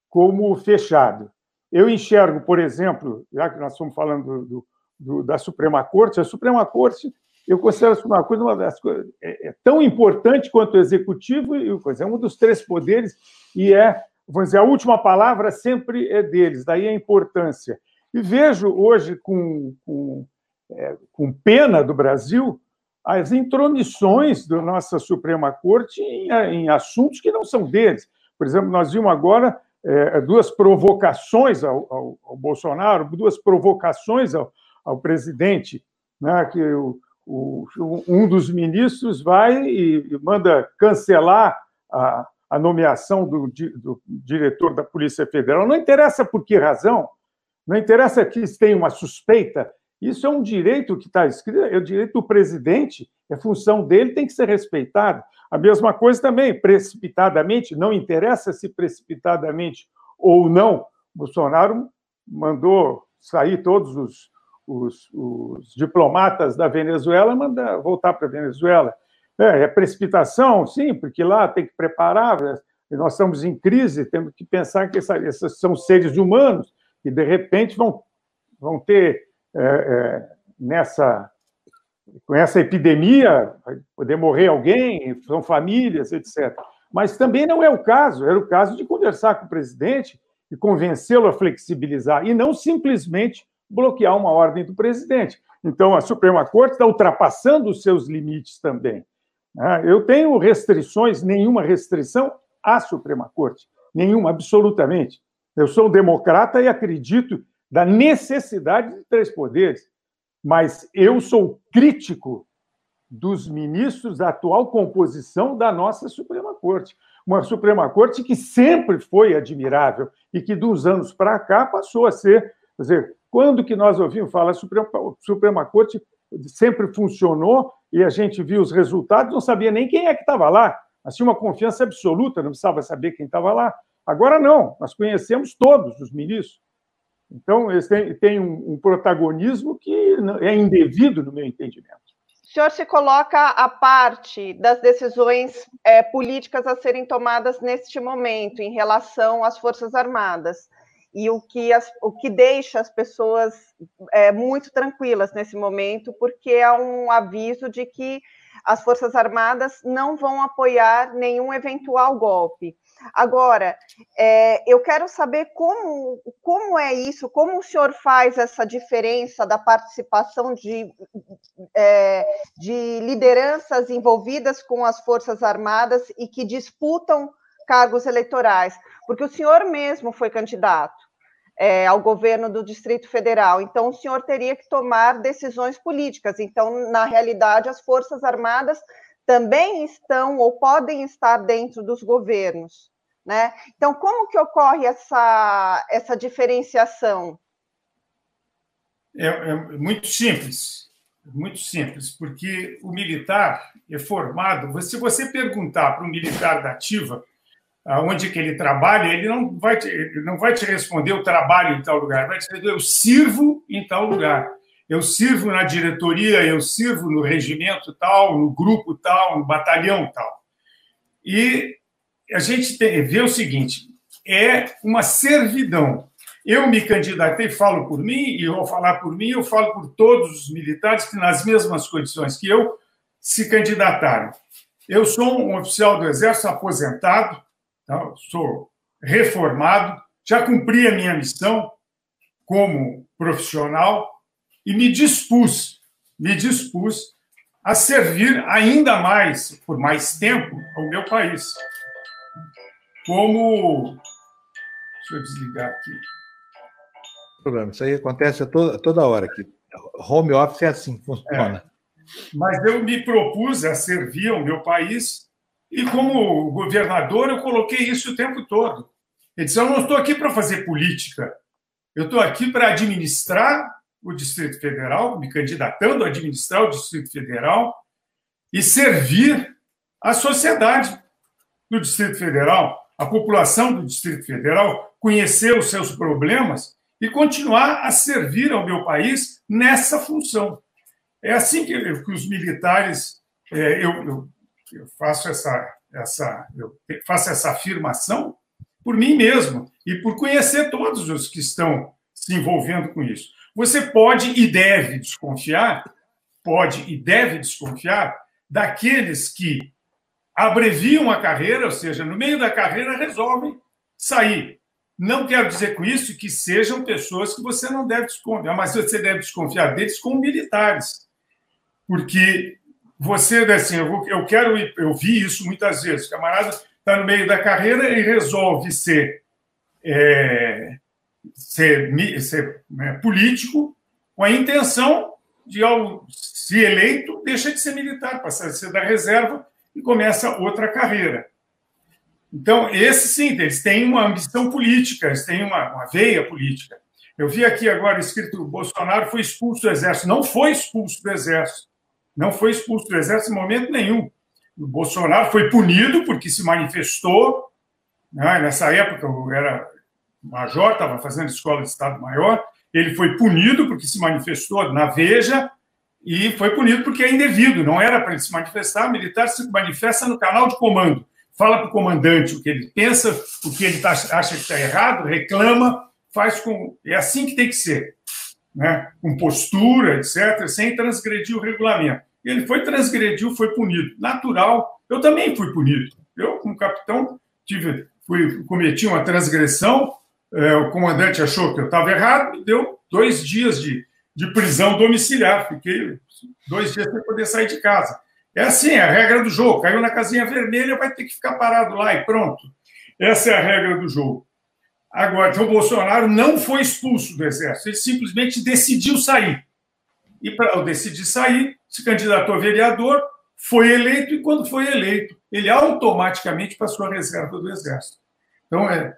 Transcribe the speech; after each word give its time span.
como 0.07 0.55
fechado. 0.55 1.31
Eu 1.71 1.89
enxergo, 1.89 2.41
por 2.41 2.59
exemplo, 2.59 3.25
já 3.33 3.49
que 3.49 3.59
nós 3.59 3.73
estamos 3.73 3.95
falando 3.95 4.45
do, 4.45 4.67
do 4.99 5.23
da 5.23 5.39
Suprema 5.39 5.83
Corte, 5.83 6.19
a 6.19 6.23
Suprema 6.23 6.63
Corte, 6.63 7.11
eu 7.47 7.57
considero 7.57 7.93
a 7.93 7.95
Suprema 7.95 8.23
Corte 8.23 8.43
uma 8.43 8.55
das 8.55 8.79
coisas 8.79 9.07
é, 9.21 9.49
é 9.49 9.55
tão 9.63 9.81
importante 9.81 10.51
quanto 10.51 10.75
o 10.75 10.79
Executivo 10.79 11.55
e 11.55 11.69
é 11.69 12.05
um 12.05 12.17
dos 12.19 12.37
três 12.37 12.61
poderes 12.61 13.15
e 13.55 13.73
é, 13.73 13.99
vamos 14.27 14.49
dizer, 14.49 14.59
a 14.59 14.63
última 14.63 14.97
palavra 14.97 15.49
sempre 15.49 16.07
é 16.09 16.21
deles, 16.21 16.63
daí 16.63 16.87
a 16.87 16.93
importância. 16.93 17.79
E 18.13 18.21
vejo 18.21 18.69
hoje 18.69 19.15
com, 19.15 19.75
com, 19.85 20.25
é, 20.71 20.97
com 21.11 21.31
pena 21.31 21.83
do 21.83 21.93
Brasil 21.93 22.59
as 23.03 23.31
intromissões 23.31 24.45
da 24.45 24.61
nossa 24.61 24.99
Suprema 24.99 25.49
Corte 25.51 26.01
em, 26.01 26.29
em, 26.29 26.69
assuntos 26.69 27.21
que 27.21 27.31
não 27.31 27.45
são 27.45 27.63
deles. 27.63 28.09
Por 28.37 28.45
exemplo, 28.45 28.69
nós 28.69 28.91
vimos 28.91 29.09
agora 29.09 29.57
é, 29.85 30.19
duas 30.19 30.51
provocações 30.51 31.63
ao, 31.63 31.87
ao, 31.89 32.19
ao 32.21 32.35
Bolsonaro, 32.35 33.09
duas 33.15 33.37
provocações 33.37 34.35
ao, 34.35 34.51
ao 34.83 34.97
presidente, 34.97 35.81
né, 36.19 36.43
que 36.51 36.61
o, 36.61 36.99
o, 37.25 37.67
um 38.07 38.27
dos 38.27 38.49
ministros 38.49 39.23
vai 39.23 39.63
e, 39.63 40.19
manda 40.21 40.69
cancelar 40.77 41.57
a, 41.89 42.27
a 42.49 42.59
nomeação 42.59 43.25
do, 43.25 43.47
do, 43.75 44.01
diretor 44.05 44.73
da 44.73 44.83
Polícia 44.83 45.25
Federal. 45.25 45.67
Não 45.67 45.75
interessa 45.75 46.25
por 46.25 46.43
que 46.43 46.57
razão, 46.57 47.07
não 47.65 47.77
interessa 47.77 48.25
que 48.25 48.43
tenha 48.57 48.75
uma 48.75 48.89
suspeita. 48.89 49.71
Isso 50.01 50.25
é 50.27 50.29
um 50.29 50.41
direito 50.41 50.97
que 50.97 51.07
está 51.07 51.25
escrito, 51.25 51.59
é 51.59 51.77
o 51.77 51.83
direito 51.83 52.13
do 52.13 52.23
presidente, 52.23 53.09
é 53.29 53.37
função 53.37 53.85
dele, 53.85 54.13
tem 54.13 54.27
que 54.27 54.33
ser 54.33 54.47
respeitado. 54.47 55.23
A 55.49 55.57
mesma 55.57 55.93
coisa 55.93 56.21
também, 56.21 56.59
precipitadamente, 56.59 57.75
não 57.75 57.91
interessa 57.91 58.53
se 58.53 58.69
precipitadamente 58.69 59.87
ou 60.17 60.49
não, 60.49 60.85
Bolsonaro 61.13 61.89
mandou 62.27 63.03
sair 63.19 63.63
todos 63.63 63.95
os, 63.95 64.29
os, 64.67 65.09
os 65.13 65.73
diplomatas 65.75 66.55
da 66.55 66.67
Venezuela 66.67 67.35
mandar 67.35 67.77
voltar 67.77 68.13
para 68.13 68.27
a 68.27 68.31
Venezuela. 68.31 68.93
É, 69.39 69.63
é, 69.63 69.67
precipitação, 69.67 70.65
sim, 70.65 70.93
porque 70.93 71.23
lá 71.23 71.47
tem 71.47 71.65
que 71.65 71.73
preparar, 71.77 72.39
nós 72.89 73.13
estamos 73.13 73.43
em 73.43 73.55
crise, 73.55 74.05
temos 74.05 74.33
que 74.35 74.43
pensar 74.43 74.89
que 74.89 74.97
esses 74.97 75.59
são 75.59 75.75
seres 75.75 76.17
humanos 76.17 76.73
que, 77.03 77.11
de 77.11 77.23
repente, 77.23 77.77
vão, 77.77 78.01
vão 78.59 78.79
ter, 78.79 79.26
é, 79.57 79.63
é, 79.63 80.29
nessa, 80.59 81.29
com 82.25 82.35
essa 82.35 82.59
epidemia, 82.59 83.53
vai 83.65 83.77
poder 83.95 84.15
morrer 84.15 84.47
alguém, 84.47 85.19
são 85.23 85.41
famílias, 85.41 86.11
etc. 86.11 86.55
Mas 86.93 87.17
também 87.17 87.47
não 87.47 87.63
é 87.63 87.69
o 87.69 87.83
caso, 87.83 88.25
era 88.25 88.37
o 88.37 88.47
caso 88.47 88.77
de 88.77 88.85
conversar 88.85 89.35
com 89.35 89.45
o 89.45 89.49
presidente 89.49 90.19
e 90.51 90.55
convencê-lo 90.55 91.27
a 91.27 91.33
flexibilizar, 91.33 92.25
e 92.25 92.33
não 92.33 92.53
simplesmente 92.53 93.45
bloquear 93.69 94.15
uma 94.15 94.31
ordem 94.31 94.63
do 94.63 94.73
presidente. 94.73 95.41
Então, 95.63 95.95
a 95.95 96.01
Suprema 96.01 96.45
Corte 96.45 96.73
está 96.73 96.85
ultrapassando 96.85 97.69
os 97.69 97.81
seus 97.81 98.07
limites 98.07 98.59
também. 98.59 99.03
Né? 99.53 99.81
Eu 99.85 100.05
tenho 100.05 100.37
restrições, 100.37 101.21
nenhuma 101.21 101.61
restrição 101.63 102.31
à 102.63 102.79
Suprema 102.79 103.29
Corte, 103.33 103.67
nenhuma, 103.93 104.29
absolutamente. 104.29 105.19
Eu 105.55 105.67
sou 105.67 105.89
democrata 105.89 106.61
e 106.61 106.67
acredito 106.67 107.43
da 107.69 107.85
necessidade 107.85 108.95
de 108.95 109.03
três 109.05 109.29
poderes, 109.29 109.81
mas 110.43 110.89
eu 110.93 111.19
sou 111.19 111.59
crítico 111.71 112.47
dos 113.09 113.47
ministros 113.47 114.17
da 114.17 114.29
atual 114.29 114.67
composição 114.67 115.57
da 115.57 115.71
nossa 115.71 116.09
Suprema 116.09 116.53
Corte. 116.53 116.95
Uma 117.25 117.43
Suprema 117.43 117.89
Corte 117.89 118.23
que 118.23 118.35
sempre 118.35 118.99
foi 118.99 119.35
admirável 119.35 120.09
e 120.33 120.41
que, 120.41 120.55
dos 120.55 120.85
anos 120.85 121.13
para 121.13 121.37
cá, 121.39 121.65
passou 121.65 122.05
a 122.05 122.11
ser, 122.11 122.41
quer 122.75 122.81
dizer, 122.81 123.15
quando 123.29 123.63
que 123.63 123.75
nós 123.75 123.99
ouvimos 123.99 124.31
falar, 124.31 124.53
Suprema, 124.53 124.87
Suprema 125.19 125.65
Corte 125.65 126.01
sempre 126.47 126.93
funcionou 126.93 127.73
e 127.91 128.03
a 128.03 128.09
gente 128.09 128.43
viu 128.43 128.61
os 128.61 128.71
resultados, 128.71 129.33
não 129.33 129.41
sabia 129.41 129.71
nem 129.71 129.87
quem 129.87 130.07
é 130.07 130.13
que 130.13 130.21
estava 130.21 130.49
lá. 130.49 130.77
Nós 131.03 131.15
tinha 131.15 131.27
uma 131.27 131.35
confiança 131.35 131.83
absoluta, 131.83 132.41
não 132.41 132.49
precisava 132.49 132.81
saber 132.81 133.11
quem 133.11 133.25
estava 133.25 133.53
lá. 133.53 133.73
Agora 134.05 134.39
não, 134.39 134.75
nós 134.79 134.93
conhecemos 134.93 135.55
todos 135.55 135.99
os 136.01 136.11
ministros. 136.11 136.61
Então, 137.29 137.69
eles 137.69 137.87
têm, 138.19 138.39
um, 138.39 138.73
um 138.73 138.79
protagonismo 138.79 139.77
que 139.77 139.93
é 140.41 140.55
indevido, 140.55 141.23
no 141.23 141.31
meu 141.31 141.45
entendimento. 141.45 142.07
O 142.43 142.47
senhor 142.47 142.71
se 142.71 142.85
coloca 142.85 143.49
à 143.49 143.67
parte 143.67 144.53
das 144.53 144.81
decisões 144.81 145.65
é, 145.83 146.01
políticas 146.01 146.65
a 146.65 146.75
serem 146.77 147.05
tomadas 147.05 147.59
neste 147.59 147.99
momento 147.99 148.61
em 148.61 148.71
relação 148.71 149.43
às 149.43 149.57
Forças 149.57 149.93
Armadas 149.93 150.69
e 151.13 151.29
o 151.29 151.41
que, 151.41 151.73
as, 151.73 151.91
o 152.01 152.11
que 152.11 152.29
deixa 152.29 152.79
as 152.79 152.89
pessoas 152.89 153.53
é, 154.13 154.31
muito 154.31 154.71
tranquilas 154.71 155.33
nesse 155.33 155.55
momento, 155.55 156.13
porque 156.13 156.51
é 156.51 156.71
um 156.71 157.11
aviso 157.11 157.69
de 157.69 157.85
que 157.85 158.21
as 158.63 158.83
Forças 158.83 159.15
Armadas 159.15 159.81
não 159.83 160.15
vão 160.15 160.41
apoiar 160.41 161.13
nenhum 161.13 161.53
eventual 161.53 162.17
golpe. 162.17 162.75
Agora, 163.13 163.77
é, 164.17 164.63
eu 164.71 164.79
quero 164.81 165.07
saber 165.07 165.45
como, 165.53 166.21
como 166.41 166.77
é 166.77 166.93
isso, 166.93 167.29
como 167.29 167.59
o 167.59 167.63
senhor 167.63 167.93
faz 167.93 168.37
essa 168.37 168.65
diferença 168.65 169.45
da 169.45 169.57
participação 169.57 170.53
de, 170.53 170.93
é, 171.75 172.25
de 172.57 172.99
lideranças 173.01 173.89
envolvidas 173.89 174.61
com 174.63 174.85
as 174.85 174.99
Forças 175.01 175.43
Armadas 175.43 176.03
e 176.17 176.27
que 176.27 176.45
disputam 176.45 177.31
cargos 177.67 178.05
eleitorais, 178.05 178.73
porque 179.05 179.23
o 179.23 179.29
senhor 179.29 179.65
mesmo 179.65 180.11
foi 180.11 180.29
candidato 180.29 181.07
é, 181.57 181.87
ao 181.87 181.99
governo 181.99 182.49
do 182.49 182.63
Distrito 182.63 183.09
Federal. 183.09 183.59
Então, 183.59 183.89
o 183.89 183.93
senhor 183.93 184.21
teria 184.21 184.55
que 184.55 184.69
tomar 184.69 185.19
decisões 185.19 185.77
políticas. 185.77 186.39
Então, 186.39 186.91
na 186.91 187.05
realidade, 187.05 187.67
as 187.67 187.81
Forças 187.81 188.23
Armadas 188.23 188.79
também 189.25 189.83
estão 189.83 190.37
ou 190.37 190.53
podem 190.53 191.03
estar 191.03 191.37
dentro 191.37 191.83
dos 191.83 192.03
governos. 192.03 192.91
Né? 193.27 193.53
Então, 193.75 193.93
como 193.93 194.29
que 194.29 194.39
ocorre 194.39 194.85
essa, 194.85 195.85
essa 195.91 196.15
diferenciação? 196.15 197.37
É, 199.13 199.27
é 199.27 199.55
muito 199.77 200.07
simples, 200.07 200.89
muito 201.25 201.59
simples, 201.59 202.09
porque 202.09 202.79
o 202.81 202.89
militar 202.89 203.73
é 203.91 203.99
formado. 203.99 204.81
Se 204.81 204.95
você 204.95 205.25
perguntar 205.29 205.91
para 205.91 206.05
um 206.05 206.09
militar 206.09 206.63
da 206.63 206.71
ativa 206.71 207.21
onde 207.85 208.29
que 208.29 208.39
ele 208.39 208.55
trabalha, 208.55 209.13
ele 209.13 209.27
não 209.27 209.57
vai 209.57 209.77
te, 209.77 209.89
não 210.23 210.37
vai 210.37 210.53
te 210.53 210.65
responder 210.65 211.11
o 211.13 211.23
trabalho 211.23 211.77
em 211.77 211.81
tal 211.81 211.99
lugar, 211.99 212.27
vai 212.27 212.37
te 212.37 212.47
dizer 212.47 212.65
eu 212.65 212.79
sirvo 212.79 213.63
em 213.69 213.85
tal 213.87 214.05
lugar. 214.05 214.49
Eu 214.87 215.01
sirvo 215.01 215.51
na 215.51 215.63
diretoria, 215.63 216.45
eu 216.45 216.61
sirvo 216.61 217.11
no 217.11 217.21
regimento 217.21 217.93
tal, 217.93 218.37
no 218.37 218.49
grupo 218.51 218.95
tal, 218.95 219.39
no 219.39 219.45
batalhão 219.45 220.09
tal. 220.13 220.41
E 221.25 221.77
a 222.33 222.39
gente 222.39 222.77
tem, 222.77 223.03
vê 223.05 223.21
o 223.21 223.27
seguinte, 223.27 223.87
é 224.25 224.75
uma 224.83 225.01
servidão. 225.01 226.09
Eu 226.45 226.67
me 226.67 226.81
candidatei, 226.81 227.49
falo 227.49 227.87
por 227.87 227.99
mim, 227.99 228.37
e 228.37 228.47
vou 228.47 228.65
falar 228.65 228.99
por 228.99 229.15
mim, 229.15 229.29
eu 229.29 229.43
falo 229.43 229.73
por 229.73 229.89
todos 229.95 230.43
os 230.43 230.53
militares 230.53 231.05
que 231.05 231.17
nas 231.17 231.45
mesmas 231.45 231.87
condições 231.87 232.37
que 232.37 232.47
eu, 232.47 232.77
se 233.19 233.49
candidataram. 233.49 234.31
Eu 234.87 235.05
sou 235.05 235.41
um 235.41 235.57
oficial 235.57 235.99
do 235.99 236.07
Exército 236.07 236.47
aposentado, 236.47 237.41
tá? 237.85 238.13
sou 238.31 238.71
reformado, 239.03 240.01
já 240.23 240.43
cumpri 240.45 240.87
a 240.87 240.91
minha 240.91 241.13
missão 241.13 241.69
como 242.45 243.05
profissional 243.17 244.09
e 244.65 244.73
me 244.73 244.91
dispus, 244.91 245.81
me 246.17 246.35
dispus 246.35 247.15
a 247.63 247.75
servir 247.75 248.41
ainda 248.47 248.99
mais, 248.99 249.51
por 249.65 249.77
mais 249.77 250.17
tempo, 250.17 250.57
ao 250.77 250.89
meu 250.89 251.03
país. 251.03 251.53
Como. 253.07 253.97
Deixa 254.97 255.15
eu 255.15 255.23
desligar 255.23 255.69
aqui. 255.69 255.91
Problema, 257.41 257.71
isso 257.71 257.83
aí 257.83 257.93
acontece 257.93 258.45
toda, 258.45 258.77
toda 258.77 259.07
hora 259.07 259.25
aqui. 259.25 259.47
Home 260.09 260.33
office 260.33 260.61
é 260.61 260.67
assim, 260.67 261.01
funciona. 261.01 261.63
É. 261.65 261.77
Mas 262.33 262.63
eu 262.65 262.83
me 262.83 263.03
propus 263.03 263.63
a 263.65 263.73
servir 263.73 264.29
ao 264.29 264.43
meu 264.43 264.61
país 264.61 265.27
e, 265.71 265.85
como 265.85 266.51
governador, 266.51 267.29
eu 267.29 267.41
coloquei 267.41 267.89
isso 267.89 268.11
o 268.11 268.15
tempo 268.15 268.45
todo. 268.45 268.89
Ele 269.35 269.45
disse: 269.45 269.59
Eu 269.59 269.69
não 269.69 269.81
estou 269.81 269.95
aqui 269.95 270.13
para 270.13 270.29
fazer 270.29 270.65
política, 270.65 271.33
eu 271.95 272.05
estou 272.05 272.19
aqui 272.19 272.51
para 272.51 272.69
administrar 272.69 273.75
o 274.03 274.13
Distrito 274.13 274.59
Federal, 274.59 275.19
me 275.19 275.29
candidatando 275.29 276.03
a 276.03 276.07
administrar 276.07 276.63
o 276.63 276.69
Distrito 276.69 277.11
Federal 277.11 277.75
e 278.53 278.61
servir 278.61 279.55
a 280.01 280.13
sociedade 280.13 281.01
do 281.69 281.81
Distrito 281.81 282.17
Federal, 282.17 282.86
a 282.97 283.05
população 283.05 283.73
do 283.73 283.85
Distrito 283.85 284.25
Federal, 284.25 284.95
conhecer 284.99 285.57
os 285.57 285.69
seus 285.69 285.95
problemas 285.95 286.75
e 286.99 287.09
continuar 287.09 287.85
a 287.85 287.91
servir 287.91 288.51
ao 288.51 288.65
meu 288.65 288.83
país 288.83 289.41
nessa 289.47 289.99
função. 289.99 290.61
É 291.23 291.33
assim 291.33 291.65
que, 291.65 292.03
que 292.03 292.11
os 292.11 292.27
militares, 292.27 293.21
é, 293.51 293.85
eu, 293.85 293.91
eu, 294.03 294.29
eu, 294.73 294.87
faço 294.97 295.29
essa, 295.29 295.73
essa, 295.93 296.47
eu 296.55 296.75
faço 297.05 297.29
essa 297.29 297.51
afirmação 297.51 298.35
por 298.83 298.95
mim 298.95 299.15
mesmo 299.15 299.71
e 299.85 299.95
por 300.01 300.15
conhecer 300.15 300.71
todos 300.71 301.09
os 301.09 301.27
que 301.27 301.39
estão 301.39 301.93
se 302.13 302.33
envolvendo 302.33 302.89
com 302.89 303.03
isso. 303.03 303.29
Você 303.55 303.81
pode 303.81 304.31
e 304.39 304.47
deve 304.47 304.99
desconfiar, 304.99 305.83
pode 306.43 306.91
e 306.91 306.97
deve 306.97 307.39
desconfiar 307.39 308.17
daqueles 308.49 309.29
que 309.29 309.71
abreviam 310.37 311.09
a 311.09 311.19
carreira, 311.19 311.65
ou 311.65 311.71
seja, 311.71 312.05
no 312.05 312.15
meio 312.15 312.37
da 312.37 312.51
carreira 312.51 312.95
resolvem 312.95 313.59
sair. 313.97 314.59
Não 314.95 315.25
quero 315.25 315.49
dizer 315.49 315.73
com 315.73 315.83
isso 315.83 316.15
que 316.15 316.29
sejam 316.29 316.83
pessoas 316.83 317.35
que 317.35 317.41
você 317.41 317.71
não 317.71 317.87
deve 317.87 318.05
desconfiar, 318.05 318.55
mas 318.55 318.75
você 318.75 318.99
deve 318.99 319.19
desconfiar 319.19 319.73
deles 319.73 319.99
como 319.99 320.21
militares. 320.21 321.07
Porque 321.87 322.59
você, 322.99 323.39
assim, 323.51 323.77
eu, 323.77 324.25
quero, 324.27 324.55
eu 324.77 324.93
vi 324.93 325.23
isso 325.23 325.43
muitas 325.43 325.81
vezes, 325.81 326.05
o 326.05 326.11
camarada 326.11 326.49
está 326.49 326.97
no 326.97 327.05
meio 327.05 327.25
da 327.25 327.39
carreira 327.39 327.89
e 327.89 328.01
resolve 328.03 328.71
ser 328.71 329.23
é, 329.83 330.77
ser, 331.33 332.21
ser 332.21 332.63
né, 332.69 332.93
político 333.01 333.75
com 334.15 334.23
a 334.23 334.29
intenção 334.29 335.13
de, 335.45 335.63
ao 335.63 336.05
se 336.09 336.59
eleito, 336.59 337.23
deixa 337.25 337.51
de 337.51 337.59
ser 337.59 337.73
militar, 337.73 338.21
passa 338.21 338.47
a 338.47 338.51
ser 338.51 338.71
da 338.71 338.83
reserva 338.83 339.47
e 339.77 339.81
começa 339.81 340.37
outra 340.39 340.67
carreira. 340.67 341.27
Então, 342.33 342.69
esses 342.71 343.11
sim, 343.11 343.29
eles 343.29 343.61
têm 343.61 343.85
uma 343.85 344.05
ambição 344.05 344.49
política, 344.49 345.07
eles 345.07 345.25
têm 345.25 345.43
uma, 345.43 345.73
uma 345.73 345.85
veia 345.85 346.27
política. 346.27 346.75
Eu 347.17 347.29
vi 347.29 347.45
aqui 347.45 347.69
agora 347.69 347.99
escrito: 347.99 348.43
Bolsonaro 348.43 349.09
foi 349.09 349.21
expulso 349.21 349.61
do 349.61 349.69
Exército. 349.69 350.07
Não 350.07 350.23
foi 350.23 350.51
expulso 350.51 351.01
do 351.01 351.11
Exército. 351.11 351.67
Não 352.15 352.31
foi 352.31 352.51
expulso 352.51 352.87
do 352.87 352.97
Exército 352.97 353.31
em 353.31 353.35
momento 353.35 353.71
nenhum. 353.71 354.09
O 354.57 354.67
Bolsonaro 354.67 355.31
foi 355.31 355.49
punido 355.49 356.03
porque 356.03 356.29
se 356.29 356.43
manifestou. 356.43 357.45
Né? 358.11 358.39
Nessa 358.39 358.73
época, 358.73 359.05
eu 359.05 359.31
era 359.31 359.67
major, 360.21 360.73
estava 360.73 360.99
fazendo 360.99 361.29
escola 361.29 361.61
de 361.61 361.69
Estado-Maior, 361.69 362.43
ele 362.73 362.95
foi 362.95 363.15
punido 363.15 363.67
porque 363.67 363.87
se 363.87 363.99
manifestou 363.99 364.73
na 364.73 364.87
Veja 364.87 365.49
e 366.09 366.31
foi 366.37 366.51
punido 366.51 366.85
porque 366.85 367.03
é 367.03 367.11
indevido, 367.11 367.65
não 367.65 367.81
era 367.81 367.99
para 367.99 368.13
ele 368.13 368.21
se 368.21 368.31
manifestar. 368.31 368.87
O 368.87 368.91
militar 368.93 369.27
se 369.27 369.51
manifesta 369.51 370.07
no 370.07 370.17
canal 370.17 370.47
de 370.47 370.57
comando, 370.57 371.05
fala 371.37 371.57
para 371.57 371.67
o 371.67 371.71
comandante 371.71 372.33
o 372.33 372.41
que 372.41 372.47
ele 372.47 372.71
pensa, 372.73 373.11
o 373.43 373.51
que 373.51 373.65
ele 373.65 373.81
tá, 373.81 373.91
acha 373.91 374.35
que 374.35 374.41
está 374.41 374.57
errado, 374.57 375.05
reclama, 375.05 375.83
faz 376.13 376.39
com. 376.39 376.77
É 376.85 376.95
assim 376.95 377.25
que 377.25 377.35
tem 377.35 377.49
que 377.49 377.55
ser, 377.55 377.95
né? 378.55 378.87
com 379.01 379.17
postura, 379.17 379.97
etc., 379.97 380.47
sem 380.47 380.77
transgredir 380.77 381.35
o 381.35 381.41
regulamento. 381.41 382.03
Ele 382.23 382.47
foi 382.47 382.63
transgrediu, 382.63 383.35
foi 383.35 383.53
punido. 383.53 383.93
Natural, 383.99 384.79
eu 384.89 385.01
também 385.01 385.35
fui 385.35 385.51
punido. 385.51 385.89
Eu, 386.15 386.37
como 386.37 386.55
capitão, 386.55 387.19
tive, 387.45 387.85
fui, 388.05 388.45
cometi 388.45 388.87
uma 388.87 389.03
transgressão, 389.03 389.91
é, 390.33 390.55
o 390.55 390.71
comandante 390.71 391.21
achou 391.21 391.53
que 391.53 391.59
eu 391.59 391.65
estava 391.65 391.91
errado, 391.91 392.31
me 392.31 392.45
deu 392.45 392.79
dois 392.89 393.27
dias 393.27 393.61
de, 393.61 393.85
de 394.17 394.33
prisão 394.33 394.79
domiciliar. 394.79 395.47
Fiquei 395.47 395.99
dois 396.47 396.73
dias 396.73 396.91
sem 396.91 397.03
poder 397.03 397.27
sair 397.27 397.45
de 397.45 397.61
casa. 397.61 397.99
É 398.35 398.41
assim, 398.41 398.71
é 398.71 398.81
a 398.81 398.91
regra 398.91 399.23
do 399.23 399.29
jogo. 399.29 399.61
Caiu 399.61 399.79
na 399.79 399.91
casinha 399.91 400.25
vermelha, 400.25 400.75
vai 400.75 400.91
ter 400.91 401.03
que 401.03 401.13
ficar 401.13 401.35
parado 401.35 401.75
lá 401.75 401.93
e 401.93 402.03
pronto. 402.03 402.41
Essa 402.99 403.29
é 403.29 403.37
a 403.37 403.41
regra 403.41 403.77
do 403.77 403.87
jogo. 403.87 404.27
Agora, 404.91 405.29
então, 405.29 405.45
o 405.45 405.49
Bolsonaro 405.49 406.07
não 406.07 406.39
foi 406.39 406.61
expulso 406.61 407.15
do 407.15 407.23
Exército, 407.23 407.69
ele 407.69 407.75
simplesmente 407.75 408.43
decidiu 408.43 408.97
sair. 408.97 409.45
E 410.19 410.31
para 410.31 410.59
decidir 410.63 411.05
sair, 411.05 411.55
se 411.69 411.85
candidatou 411.85 412.33
a 412.33 412.39
vereador, 412.39 413.03
foi 413.35 413.71
eleito, 413.71 414.15
e 414.15 414.21
quando 414.23 414.49
foi 414.49 414.65
eleito, 414.65 415.15
ele 415.31 415.47
automaticamente 415.47 416.55
passou 416.55 416.87
a 416.87 416.89
reserva 416.91 417.37
do 417.37 417.51
Exército. 417.51 417.97
Então, 418.47 418.67
é, 418.67 418.97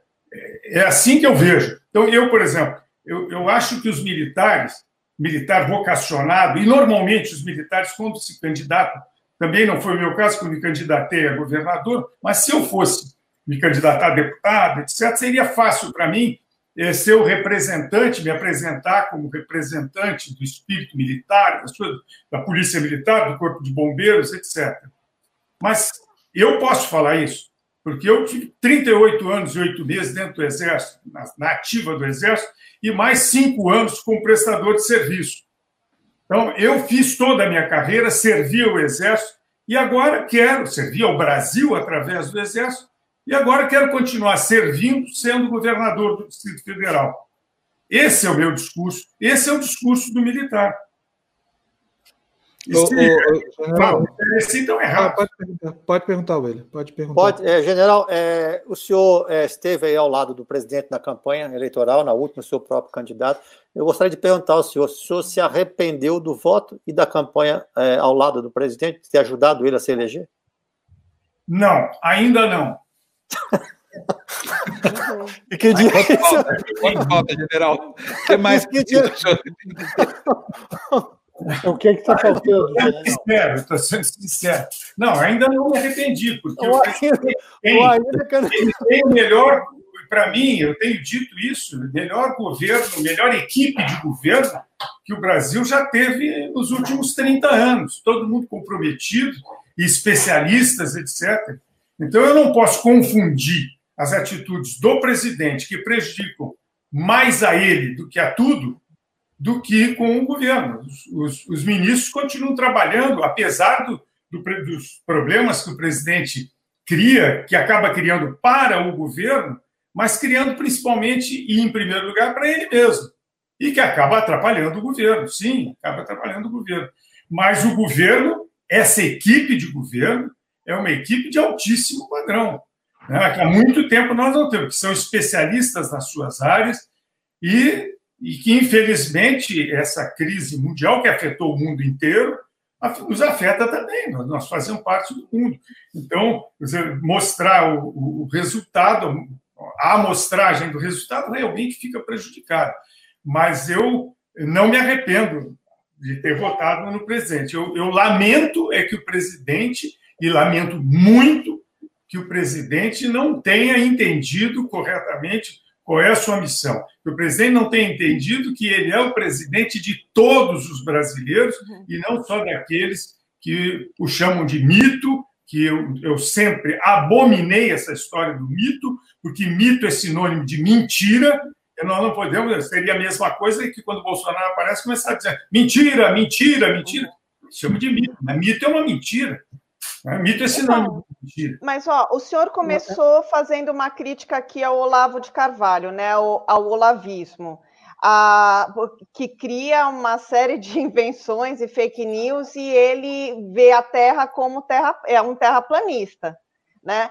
é 0.65 0.82
assim 0.82 1.19
que 1.19 1.25
eu 1.25 1.36
vejo. 1.36 1.77
Então, 1.89 2.08
eu, 2.08 2.29
por 2.29 2.41
exemplo, 2.41 2.82
eu, 3.05 3.29
eu 3.29 3.49
acho 3.49 3.82
que 3.82 3.89
os 3.89 4.01
militares, 4.01 4.86
militar 5.19 5.67
vocacionado, 5.67 6.58
e 6.58 6.65
normalmente 6.65 7.34
os 7.34 7.43
militares, 7.43 7.91
quando 7.91 8.17
se 8.17 8.39
candidatam, 8.39 9.01
também 9.38 9.65
não 9.65 9.82
foi 9.82 9.95
o 9.95 9.99
meu 9.99 10.15
caso, 10.15 10.39
quando 10.39 10.53
me 10.53 10.62
candidatei 10.62 11.27
a 11.27 11.36
governador, 11.36 12.10
mas 12.23 12.38
se 12.38 12.51
eu 12.51 12.63
fosse 12.65 13.15
me 13.45 13.60
candidatar 13.60 14.12
a 14.12 14.15
deputado, 14.15 14.82
etc., 14.82 15.15
seria 15.15 15.45
fácil 15.45 15.91
para 15.91 16.08
mim 16.08 16.38
é, 16.77 16.93
ser 16.93 17.13
o 17.13 17.23
representante, 17.23 18.23
me 18.23 18.29
apresentar 18.29 19.10
como 19.10 19.29
representante 19.29 20.34
do 20.36 20.43
espírito 20.43 20.95
militar, 20.95 21.65
da 22.32 22.41
Polícia 22.41 22.79
Militar, 22.79 23.32
do 23.32 23.38
Corpo 23.38 23.63
de 23.63 23.71
Bombeiros, 23.71 24.34
etc. 24.34 24.77
Mas 25.62 25.91
eu 26.34 26.60
posso 26.60 26.88
falar 26.89 27.17
isso, 27.17 27.49
porque 27.84 28.10
eu 28.10 28.23
tive 28.25 28.53
38 28.62 29.29
anos 29.29 29.55
e 29.55 29.60
8 29.60 29.86
meses 29.86 30.13
dentro 30.13 30.36
do 30.36 30.45
Exército, 30.45 30.99
na, 31.38 31.51
ativa 31.51 31.97
do 31.97 32.05
Exército, 32.05 32.51
e 32.81 32.91
mais 32.91 33.19
cinco 33.19 33.69
anos 33.69 33.99
como 34.01 34.23
prestador 34.23 34.75
de 34.75 34.85
serviço. 34.85 35.43
Então, 36.25 36.51
eu 36.57 36.83
fiz 36.87 37.17
toda 37.17 37.43
a 37.43 37.49
minha 37.49 37.67
carreira, 37.67 38.11
servi 38.11 38.61
ao 38.61 38.79
Exército, 38.79 39.39
e 39.67 39.75
agora 39.75 40.25
quero 40.25 40.67
servir 40.67 41.03
ao 41.03 41.17
Brasil 41.17 41.75
através 41.75 42.31
do 42.31 42.39
Exército, 42.39 42.87
e 43.25 43.33
agora 43.33 43.67
quero 43.67 43.91
continuar 43.91 44.37
servindo, 44.37 45.07
sendo 45.09 45.49
governador 45.49 46.17
do 46.17 46.27
Distrito 46.27 46.63
Federal. 46.63 47.29
Esse 47.89 48.27
é 48.27 48.29
o 48.29 48.37
meu 48.37 48.53
discurso, 48.53 49.05
esse 49.19 49.49
é 49.49 49.53
o 49.53 49.59
discurso 49.59 50.13
do 50.13 50.21
militar. 50.21 50.75
O, 52.67 52.84
o, 52.84 52.88
general, 52.88 54.06
então 54.54 54.82
errado. 54.82 55.15
Pode 55.15 55.32
perguntar, 55.38 55.72
pode 55.86 56.06
perguntar, 56.06 56.38
William. 56.38 56.65
Pode 56.69 56.91
perguntar. 56.91 57.22
Pode, 57.22 57.48
é, 57.48 57.63
general, 57.63 58.06
é, 58.10 58.62
o 58.67 58.76
senhor 58.76 59.32
é, 59.32 59.45
esteve 59.45 59.88
aí 59.88 59.95
ao 59.95 60.10
lado 60.10 60.34
do 60.34 60.43
presidente 60.43 60.89
na 60.91 61.00
campanha 61.00 61.45
eleitoral, 61.56 62.04
na 62.04 62.12
última, 62.12 62.43
seu 62.43 62.60
próprio 62.60 62.91
candidato. 62.91 63.39
Eu 63.74 63.86
gostaria 63.86 64.10
de 64.10 64.17
perguntar 64.17 64.54
ao 64.54 64.63
senhor 64.63 64.89
se 64.89 64.95
o 64.95 65.08
senhor 65.08 65.24
se 65.24 65.39
arrependeu 65.39 66.19
do 66.19 66.36
voto 66.36 66.82
e 66.86 66.91
da 66.91 67.06
campanha 67.06 67.65
é, 67.78 67.95
ao 67.98 68.13
lado 68.13 68.41
do 68.41 68.52
presidente, 68.52 69.04
de 69.04 69.10
ter 69.10 69.19
ajudado 69.19 69.65
ele 69.65 69.78
a 69.78 69.80
se 69.80 69.93
eleger? 69.93 70.28
Não, 71.48 71.89
ainda 72.04 72.45
não. 72.45 72.78
e 75.50 75.58
que 75.58 75.74
dia? 75.74 75.91
Quanto 76.82 77.10
falta, 77.10 77.34
general? 77.34 77.95
O 77.95 78.26
que 78.28 78.36
mais 78.36 78.65
que 78.65 78.84
dia? 78.84 79.04
O 81.63 81.78
que 81.78 81.88
é 81.88 81.93
que 81.93 82.02
está 82.02 82.17
faltando? 82.17 82.73
Estou 82.78 83.06
sincero, 83.06 83.56
estou 83.56 83.78
sendo 83.78 84.04
sincero. 84.04 84.67
Não, 84.97 85.19
ainda 85.19 85.47
não 85.47 85.69
me 85.69 85.78
arrependi, 85.78 86.39
porque 86.41 86.65
eu, 86.65 86.82
tenho 87.62 89.06
o 89.06 89.10
melhor, 89.10 89.63
para 90.10 90.32
mim, 90.32 90.58
eu 90.58 90.78
tenho 90.78 91.02
dito 91.02 91.38
isso, 91.39 91.80
melhor 91.93 92.36
governo, 92.36 93.02
melhor 93.02 93.34
equipe 93.36 93.84
de 93.86 94.02
governo 94.02 94.62
que 95.06 95.13
o 95.13 95.21
Brasil 95.21 95.63
já 95.63 95.86
teve 95.86 96.49
nos 96.49 96.71
últimos 96.71 97.13
30 97.13 97.47
anos. 97.47 98.02
Todo 98.04 98.28
mundo 98.28 98.47
comprometido, 98.47 99.38
especialistas, 99.78 100.95
etc. 100.95 101.58
Então, 101.99 102.21
eu 102.21 102.36
não 102.36 102.52
posso 102.52 102.82
confundir 102.82 103.67
as 103.97 104.13
atitudes 104.13 104.80
do 104.80 104.99
presidente 104.99 105.67
que 105.67 105.78
prejudicam 105.80 106.54
mais 106.91 107.43
a 107.43 107.56
ele 107.56 107.95
do 107.95 108.08
que 108.08 108.19
a 108.19 108.32
tudo 108.32 108.82
do 109.39 109.62
que 109.62 109.95
com 109.95 110.19
o 110.19 110.25
governo. 110.25 110.82
Os, 110.82 111.06
os, 111.08 111.47
os 111.47 111.63
ministros 111.63 112.10
continuam 112.10 112.56
trabalhando, 112.56 113.23
apesar 113.23 113.86
do, 113.86 114.02
do, 114.30 114.43
dos 114.43 115.02
problemas 115.06 115.63
que 115.63 115.71
o 115.71 115.78
presidente 115.78 116.52
cria, 116.86 117.45
que 117.47 117.56
acaba 117.56 117.93
criando 117.93 118.38
para 118.41 118.88
o 118.88 118.97
governo, 118.97 119.60
mas 119.93 120.17
criando 120.17 120.56
principalmente 120.56 121.45
e 121.47 121.62
em 121.62 121.71
primeiro 121.71 122.08
lugar 122.08 122.34
para 122.34 122.49
ele 122.49 122.67
mesmo, 122.69 123.10
e 123.60 123.71
que 123.71 123.80
acaba 123.80 124.17
atrapalhando 124.17 124.80
o 124.80 124.82
governo. 124.82 125.28
Sim, 125.28 125.75
acaba 125.82 126.02
atrapalhando 126.02 126.47
o 126.47 126.52
governo. 126.52 126.89
Mas 127.30 127.63
o 127.63 127.75
governo, 127.75 128.47
essa 128.67 129.02
equipe 129.02 129.56
de 129.56 129.71
governo, 129.71 130.32
é 130.65 130.75
uma 130.75 130.91
equipe 130.91 131.30
de 131.30 131.39
altíssimo 131.39 132.10
padrão, 132.10 132.62
né, 133.08 133.34
que 133.34 133.41
há 133.41 133.45
muito 133.45 133.88
tempo 133.88 134.13
nós 134.13 134.36
não 134.36 134.49
temos, 134.49 134.75
que 134.75 134.80
são 134.80 134.91
especialistas 134.91 135.91
nas 135.91 136.12
suas 136.12 136.41
áreas 136.41 136.88
e, 137.41 137.95
e 138.21 138.38
que, 138.38 138.53
infelizmente, 138.53 139.71
essa 139.71 140.10
crise 140.12 140.62
mundial 140.62 141.01
que 141.01 141.08
afetou 141.08 141.53
o 141.53 141.58
mundo 141.58 141.82
inteiro 141.82 142.38
nos 143.08 143.21
afeta 143.21 143.67
também, 143.67 144.12
nós 144.12 144.47
fazemos 144.47 144.82
parte 144.84 145.13
do 145.13 145.27
mundo. 145.32 145.58
Então, 145.93 146.45
mostrar 147.01 147.75
o, 147.75 148.27
resultado, 148.32 149.27
a 149.79 149.95
amostragem 149.95 150.71
do 150.71 150.79
resultado, 150.79 151.36
é 151.36 151.41
alguém 151.41 151.67
que 151.69 151.75
fica 151.75 151.99
prejudicado. 151.99 152.73
Mas 153.23 153.69
eu 153.69 154.15
não 154.38 154.69
me 154.69 154.77
arrependo 154.77 155.58
de 155.99 156.21
ter 156.21 156.38
votado 156.38 156.89
no 156.91 157.05
presidente. 157.05 157.53
Eu, 157.53 157.75
eu 157.75 157.89
lamento 157.89 158.71
é 158.71 158.84
que 158.84 158.95
o 158.95 159.03
presidente, 159.03 159.97
e 160.21 160.29
lamento 160.29 160.82
muito 160.82 161.62
que 162.08 162.17
o 162.17 162.27
presidente 162.27 163.08
não 163.08 163.41
tenha 163.41 163.77
entendido 163.77 164.67
corretamente 164.67 165.62
qual 165.89 166.02
é 166.02 166.12
a 166.12 166.15
sua 166.15 166.39
missão. 166.39 166.84
Que 167.04 167.10
o 167.10 167.15
presidente 167.15 167.49
não 167.49 167.67
tenha 167.67 167.91
entendido 167.91 168.54
que 168.54 168.67
ele 168.67 168.91
é 168.91 168.99
o 168.99 169.12
presidente 169.12 169.82
de 169.82 170.06
todos 170.13 170.69
os 170.69 170.86
brasileiros 170.86 171.56
uhum. 171.62 171.86
e 171.89 171.97
não 171.97 172.23
só 172.23 172.45
daqueles 172.45 173.15
que 173.41 173.89
o 173.99 174.08
chamam 174.08 174.45
de 174.45 174.63
mito, 174.63 175.25
que 175.47 175.65
eu, 175.65 175.95
eu 176.04 176.15
sempre 176.19 176.78
abominei 176.84 177.71
essa 177.71 177.91
história 177.91 178.36
do 178.36 178.47
mito, 178.47 178.99
porque 179.23 179.47
mito 179.47 179.88
é 179.88 179.89
sinônimo 179.89 180.45
de 180.45 180.62
mentira, 180.62 181.41
e 181.75 181.84
nós 181.84 182.04
não 182.04 182.13
podemos, 182.13 182.69
seria 182.69 182.93
a 182.93 182.99
mesma 182.99 183.32
coisa 183.32 183.67
que 183.71 183.82
quando 183.82 184.02
o 184.02 184.04
Bolsonaro 184.04 184.52
aparece, 184.52 184.84
começar 184.84 185.13
a 185.13 185.15
dizer 185.15 185.39
mentira, 185.52 186.13
mentira, 186.13 186.71
mentira. 186.71 187.10
Chama 187.52 187.80
de 187.80 187.89
mito, 187.89 188.15
mas 188.21 188.38
mito 188.38 188.63
é 188.63 188.67
uma 188.67 188.86
mentira. 188.86 189.41
Né? 190.06 190.19
Mito 190.19 190.43
é 190.43 190.47
sinônimo 190.47 190.88
de 190.88 190.93
mentira. 190.97 191.09
Mas 191.62 191.88
ó, 191.88 192.08
o 192.12 192.19
senhor 192.19 192.49
começou 192.51 193.23
fazendo 193.23 193.71
uma 193.71 193.89
crítica 193.89 194.38
aqui 194.38 194.63
ao 194.63 194.77
Olavo 194.77 195.19
de 195.19 195.32
Carvalho, 195.32 195.91
né, 195.91 196.12
ao, 196.12 196.45
ao 196.47 196.67
olavismo. 196.67 197.62
A, 198.01 198.73
que 199.13 199.27
cria 199.27 199.89
uma 199.89 200.17
série 200.17 200.58
de 200.58 200.79
invenções 200.79 201.60
e 201.60 201.67
fake 201.67 202.05
news 202.05 202.55
e 202.55 202.65
ele 202.65 203.51
vê 203.51 203.73
a 203.73 203.84
Terra 203.84 204.25
como 204.25 204.62
terra, 204.62 204.97
é 205.05 205.21
um 205.21 205.36
terraplanista. 205.36 206.38
Né? 206.82 207.10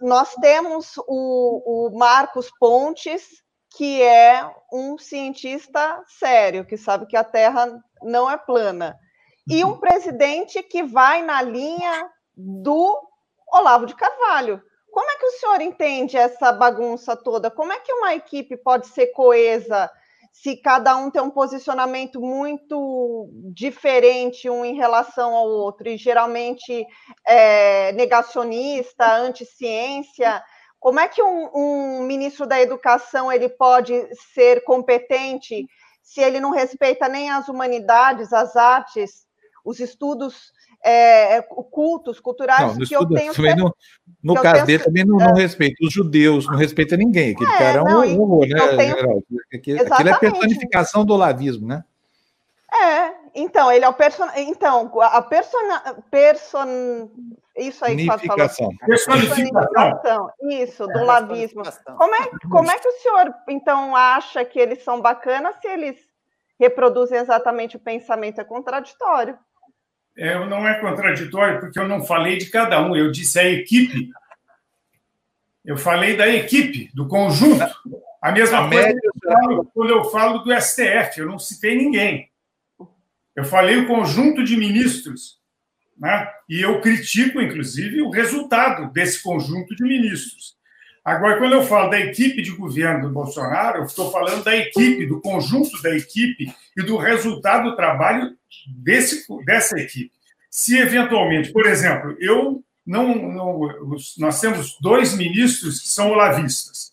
Nós 0.00 0.34
temos 0.36 0.94
o, 1.06 1.88
o 1.88 1.98
Marcos 1.98 2.50
Pontes, 2.58 3.42
que 3.76 4.02
é 4.02 4.50
um 4.72 4.96
cientista 4.96 6.02
sério, 6.06 6.64
que 6.64 6.78
sabe 6.78 7.06
que 7.06 7.16
a 7.16 7.24
Terra 7.24 7.78
não 8.02 8.30
é 8.30 8.38
plana, 8.38 8.98
e 9.46 9.64
um 9.64 9.76
presidente 9.76 10.62
que 10.62 10.82
vai 10.82 11.22
na 11.22 11.42
linha 11.42 12.08
do 12.34 13.11
Olavo 13.52 13.84
de 13.84 13.94
Carvalho. 13.94 14.62
Como 14.90 15.10
é 15.10 15.16
que 15.16 15.26
o 15.26 15.30
senhor 15.32 15.60
entende 15.60 16.16
essa 16.16 16.50
bagunça 16.52 17.14
toda? 17.14 17.50
Como 17.50 17.72
é 17.72 17.78
que 17.80 17.92
uma 17.92 18.14
equipe 18.14 18.56
pode 18.56 18.86
ser 18.88 19.08
coesa 19.08 19.90
se 20.32 20.56
cada 20.56 20.96
um 20.96 21.10
tem 21.10 21.20
um 21.20 21.30
posicionamento 21.30 22.18
muito 22.18 23.28
diferente 23.54 24.48
um 24.48 24.64
em 24.64 24.74
relação 24.74 25.34
ao 25.34 25.46
outro, 25.46 25.88
e 25.88 25.98
geralmente 25.98 26.86
é, 27.26 27.92
negacionista, 27.92 29.16
anti-ciência? 29.16 30.42
Como 30.80 30.98
é 30.98 31.06
que 31.06 31.22
um, 31.22 31.50
um, 31.54 32.02
ministro 32.02 32.46
da 32.46 32.60
Educação 32.60 33.30
ele 33.30 33.48
pode 33.48 33.94
ser 34.32 34.64
competente 34.64 35.66
se 36.02 36.20
ele 36.20 36.40
não 36.40 36.50
respeita 36.50 37.08
nem 37.08 37.30
as 37.30 37.48
humanidades, 37.48 38.32
as 38.32 38.56
artes, 38.56 39.26
os 39.64 39.78
estudos 39.78 40.52
é, 40.82 41.36
é 41.36 41.42
cultos, 41.42 42.18
culturais, 42.18 42.76
não, 42.76 42.86
que 42.86 42.94
eu 42.94 43.06
tenho. 43.06 43.32
Também 43.32 43.56
no, 43.56 43.74
no 44.22 44.34
caso 44.34 44.66
dele, 44.66 44.82
também 44.82 45.04
não, 45.04 45.16
não 45.16 45.34
respeita 45.34 45.76
os 45.84 45.92
judeus, 45.92 46.46
não 46.46 46.56
respeita 46.56 46.96
ninguém. 46.96 47.32
Aquele 47.32 47.50
é, 47.50 47.58
cara 47.58 47.78
é 47.78 47.82
um 47.82 48.20
horror, 48.20 48.46
né, 48.48 48.76
tenho... 48.76 48.96
Geraldo? 48.96 49.24
Aquilo 49.54 49.78
é 49.80 50.18
personificação 50.18 51.04
do 51.04 51.14
olavismo, 51.14 51.66
né? 51.66 51.84
É, 52.74 53.12
então, 53.34 53.70
ele 53.70 53.84
é 53.84 53.88
o 53.88 53.94
person... 53.94 54.26
Então, 54.36 54.90
a 55.00 55.22
persona... 55.22 56.02
person... 56.10 57.10
Isso 57.54 57.84
aí 57.84 57.96
que 57.96 58.06
Personificação. 58.06 58.70
Personificação. 58.86 60.30
Isso, 60.50 60.86
do 60.86 60.98
é, 60.98 61.04
lavismo. 61.04 61.62
Como 61.98 62.14
é, 62.14 62.30
como 62.50 62.70
é 62.70 62.78
que 62.78 62.88
o 62.88 62.92
senhor, 62.92 63.34
então, 63.46 63.94
acha 63.94 64.42
que 64.42 64.58
eles 64.58 64.82
são 64.82 65.02
bacanas 65.02 65.56
se 65.60 65.68
eles 65.68 65.98
reproduzem 66.58 67.18
exatamente 67.18 67.76
o 67.76 67.80
pensamento? 67.80 68.40
É 68.40 68.44
contraditório. 68.44 69.38
É, 70.16 70.44
não 70.46 70.66
é 70.68 70.78
contraditório, 70.80 71.60
porque 71.60 71.78
eu 71.78 71.88
não 71.88 72.04
falei 72.04 72.36
de 72.36 72.46
cada 72.46 72.80
um, 72.84 72.94
eu 72.94 73.10
disse 73.10 73.38
a 73.38 73.48
equipe. 73.48 74.10
Eu 75.64 75.76
falei 75.76 76.16
da 76.16 76.28
equipe, 76.28 76.90
do 76.92 77.06
conjunto. 77.08 77.64
A 78.20 78.30
mesma 78.30 78.66
a 78.66 78.68
coisa 78.68 78.86
média... 78.88 79.00
eu 79.02 79.32
falo, 79.32 79.64
quando 79.72 79.90
eu 79.90 80.04
falo 80.04 80.38
do 80.38 80.60
STF, 80.60 81.18
eu 81.18 81.26
não 81.26 81.38
citei 81.38 81.76
ninguém. 81.76 82.30
Eu 83.34 83.44
falei 83.44 83.78
o 83.78 83.86
conjunto 83.86 84.44
de 84.44 84.56
ministros. 84.56 85.40
Né? 85.96 86.28
E 86.48 86.60
eu 86.60 86.80
critico, 86.80 87.40
inclusive, 87.40 88.02
o 88.02 88.10
resultado 88.10 88.92
desse 88.92 89.22
conjunto 89.22 89.74
de 89.74 89.84
ministros. 89.84 90.56
Agora, 91.04 91.36
quando 91.38 91.54
eu 91.54 91.62
falo 91.64 91.90
da 91.90 91.98
equipe 91.98 92.42
de 92.42 92.52
governo 92.52 93.08
do 93.08 93.12
Bolsonaro, 93.12 93.78
eu 93.78 93.84
estou 93.84 94.10
falando 94.12 94.44
da 94.44 94.54
equipe, 94.54 95.04
do 95.06 95.20
conjunto 95.20 95.82
da 95.82 95.90
equipe 95.96 96.54
e 96.76 96.82
do 96.82 96.96
resultado 96.96 97.70
do 97.70 97.76
trabalho 97.76 98.36
desse, 98.68 99.26
dessa 99.44 99.78
equipe. 99.78 100.12
Se 100.48 100.78
eventualmente, 100.78 101.52
por 101.52 101.66
exemplo, 101.66 102.16
eu 102.20 102.62
não, 102.86 103.14
não, 103.14 103.60
nós 104.18 104.40
temos 104.40 104.76
dois 104.80 105.16
ministros 105.16 105.80
que 105.80 105.88
são 105.88 106.12
olavistas. 106.12 106.92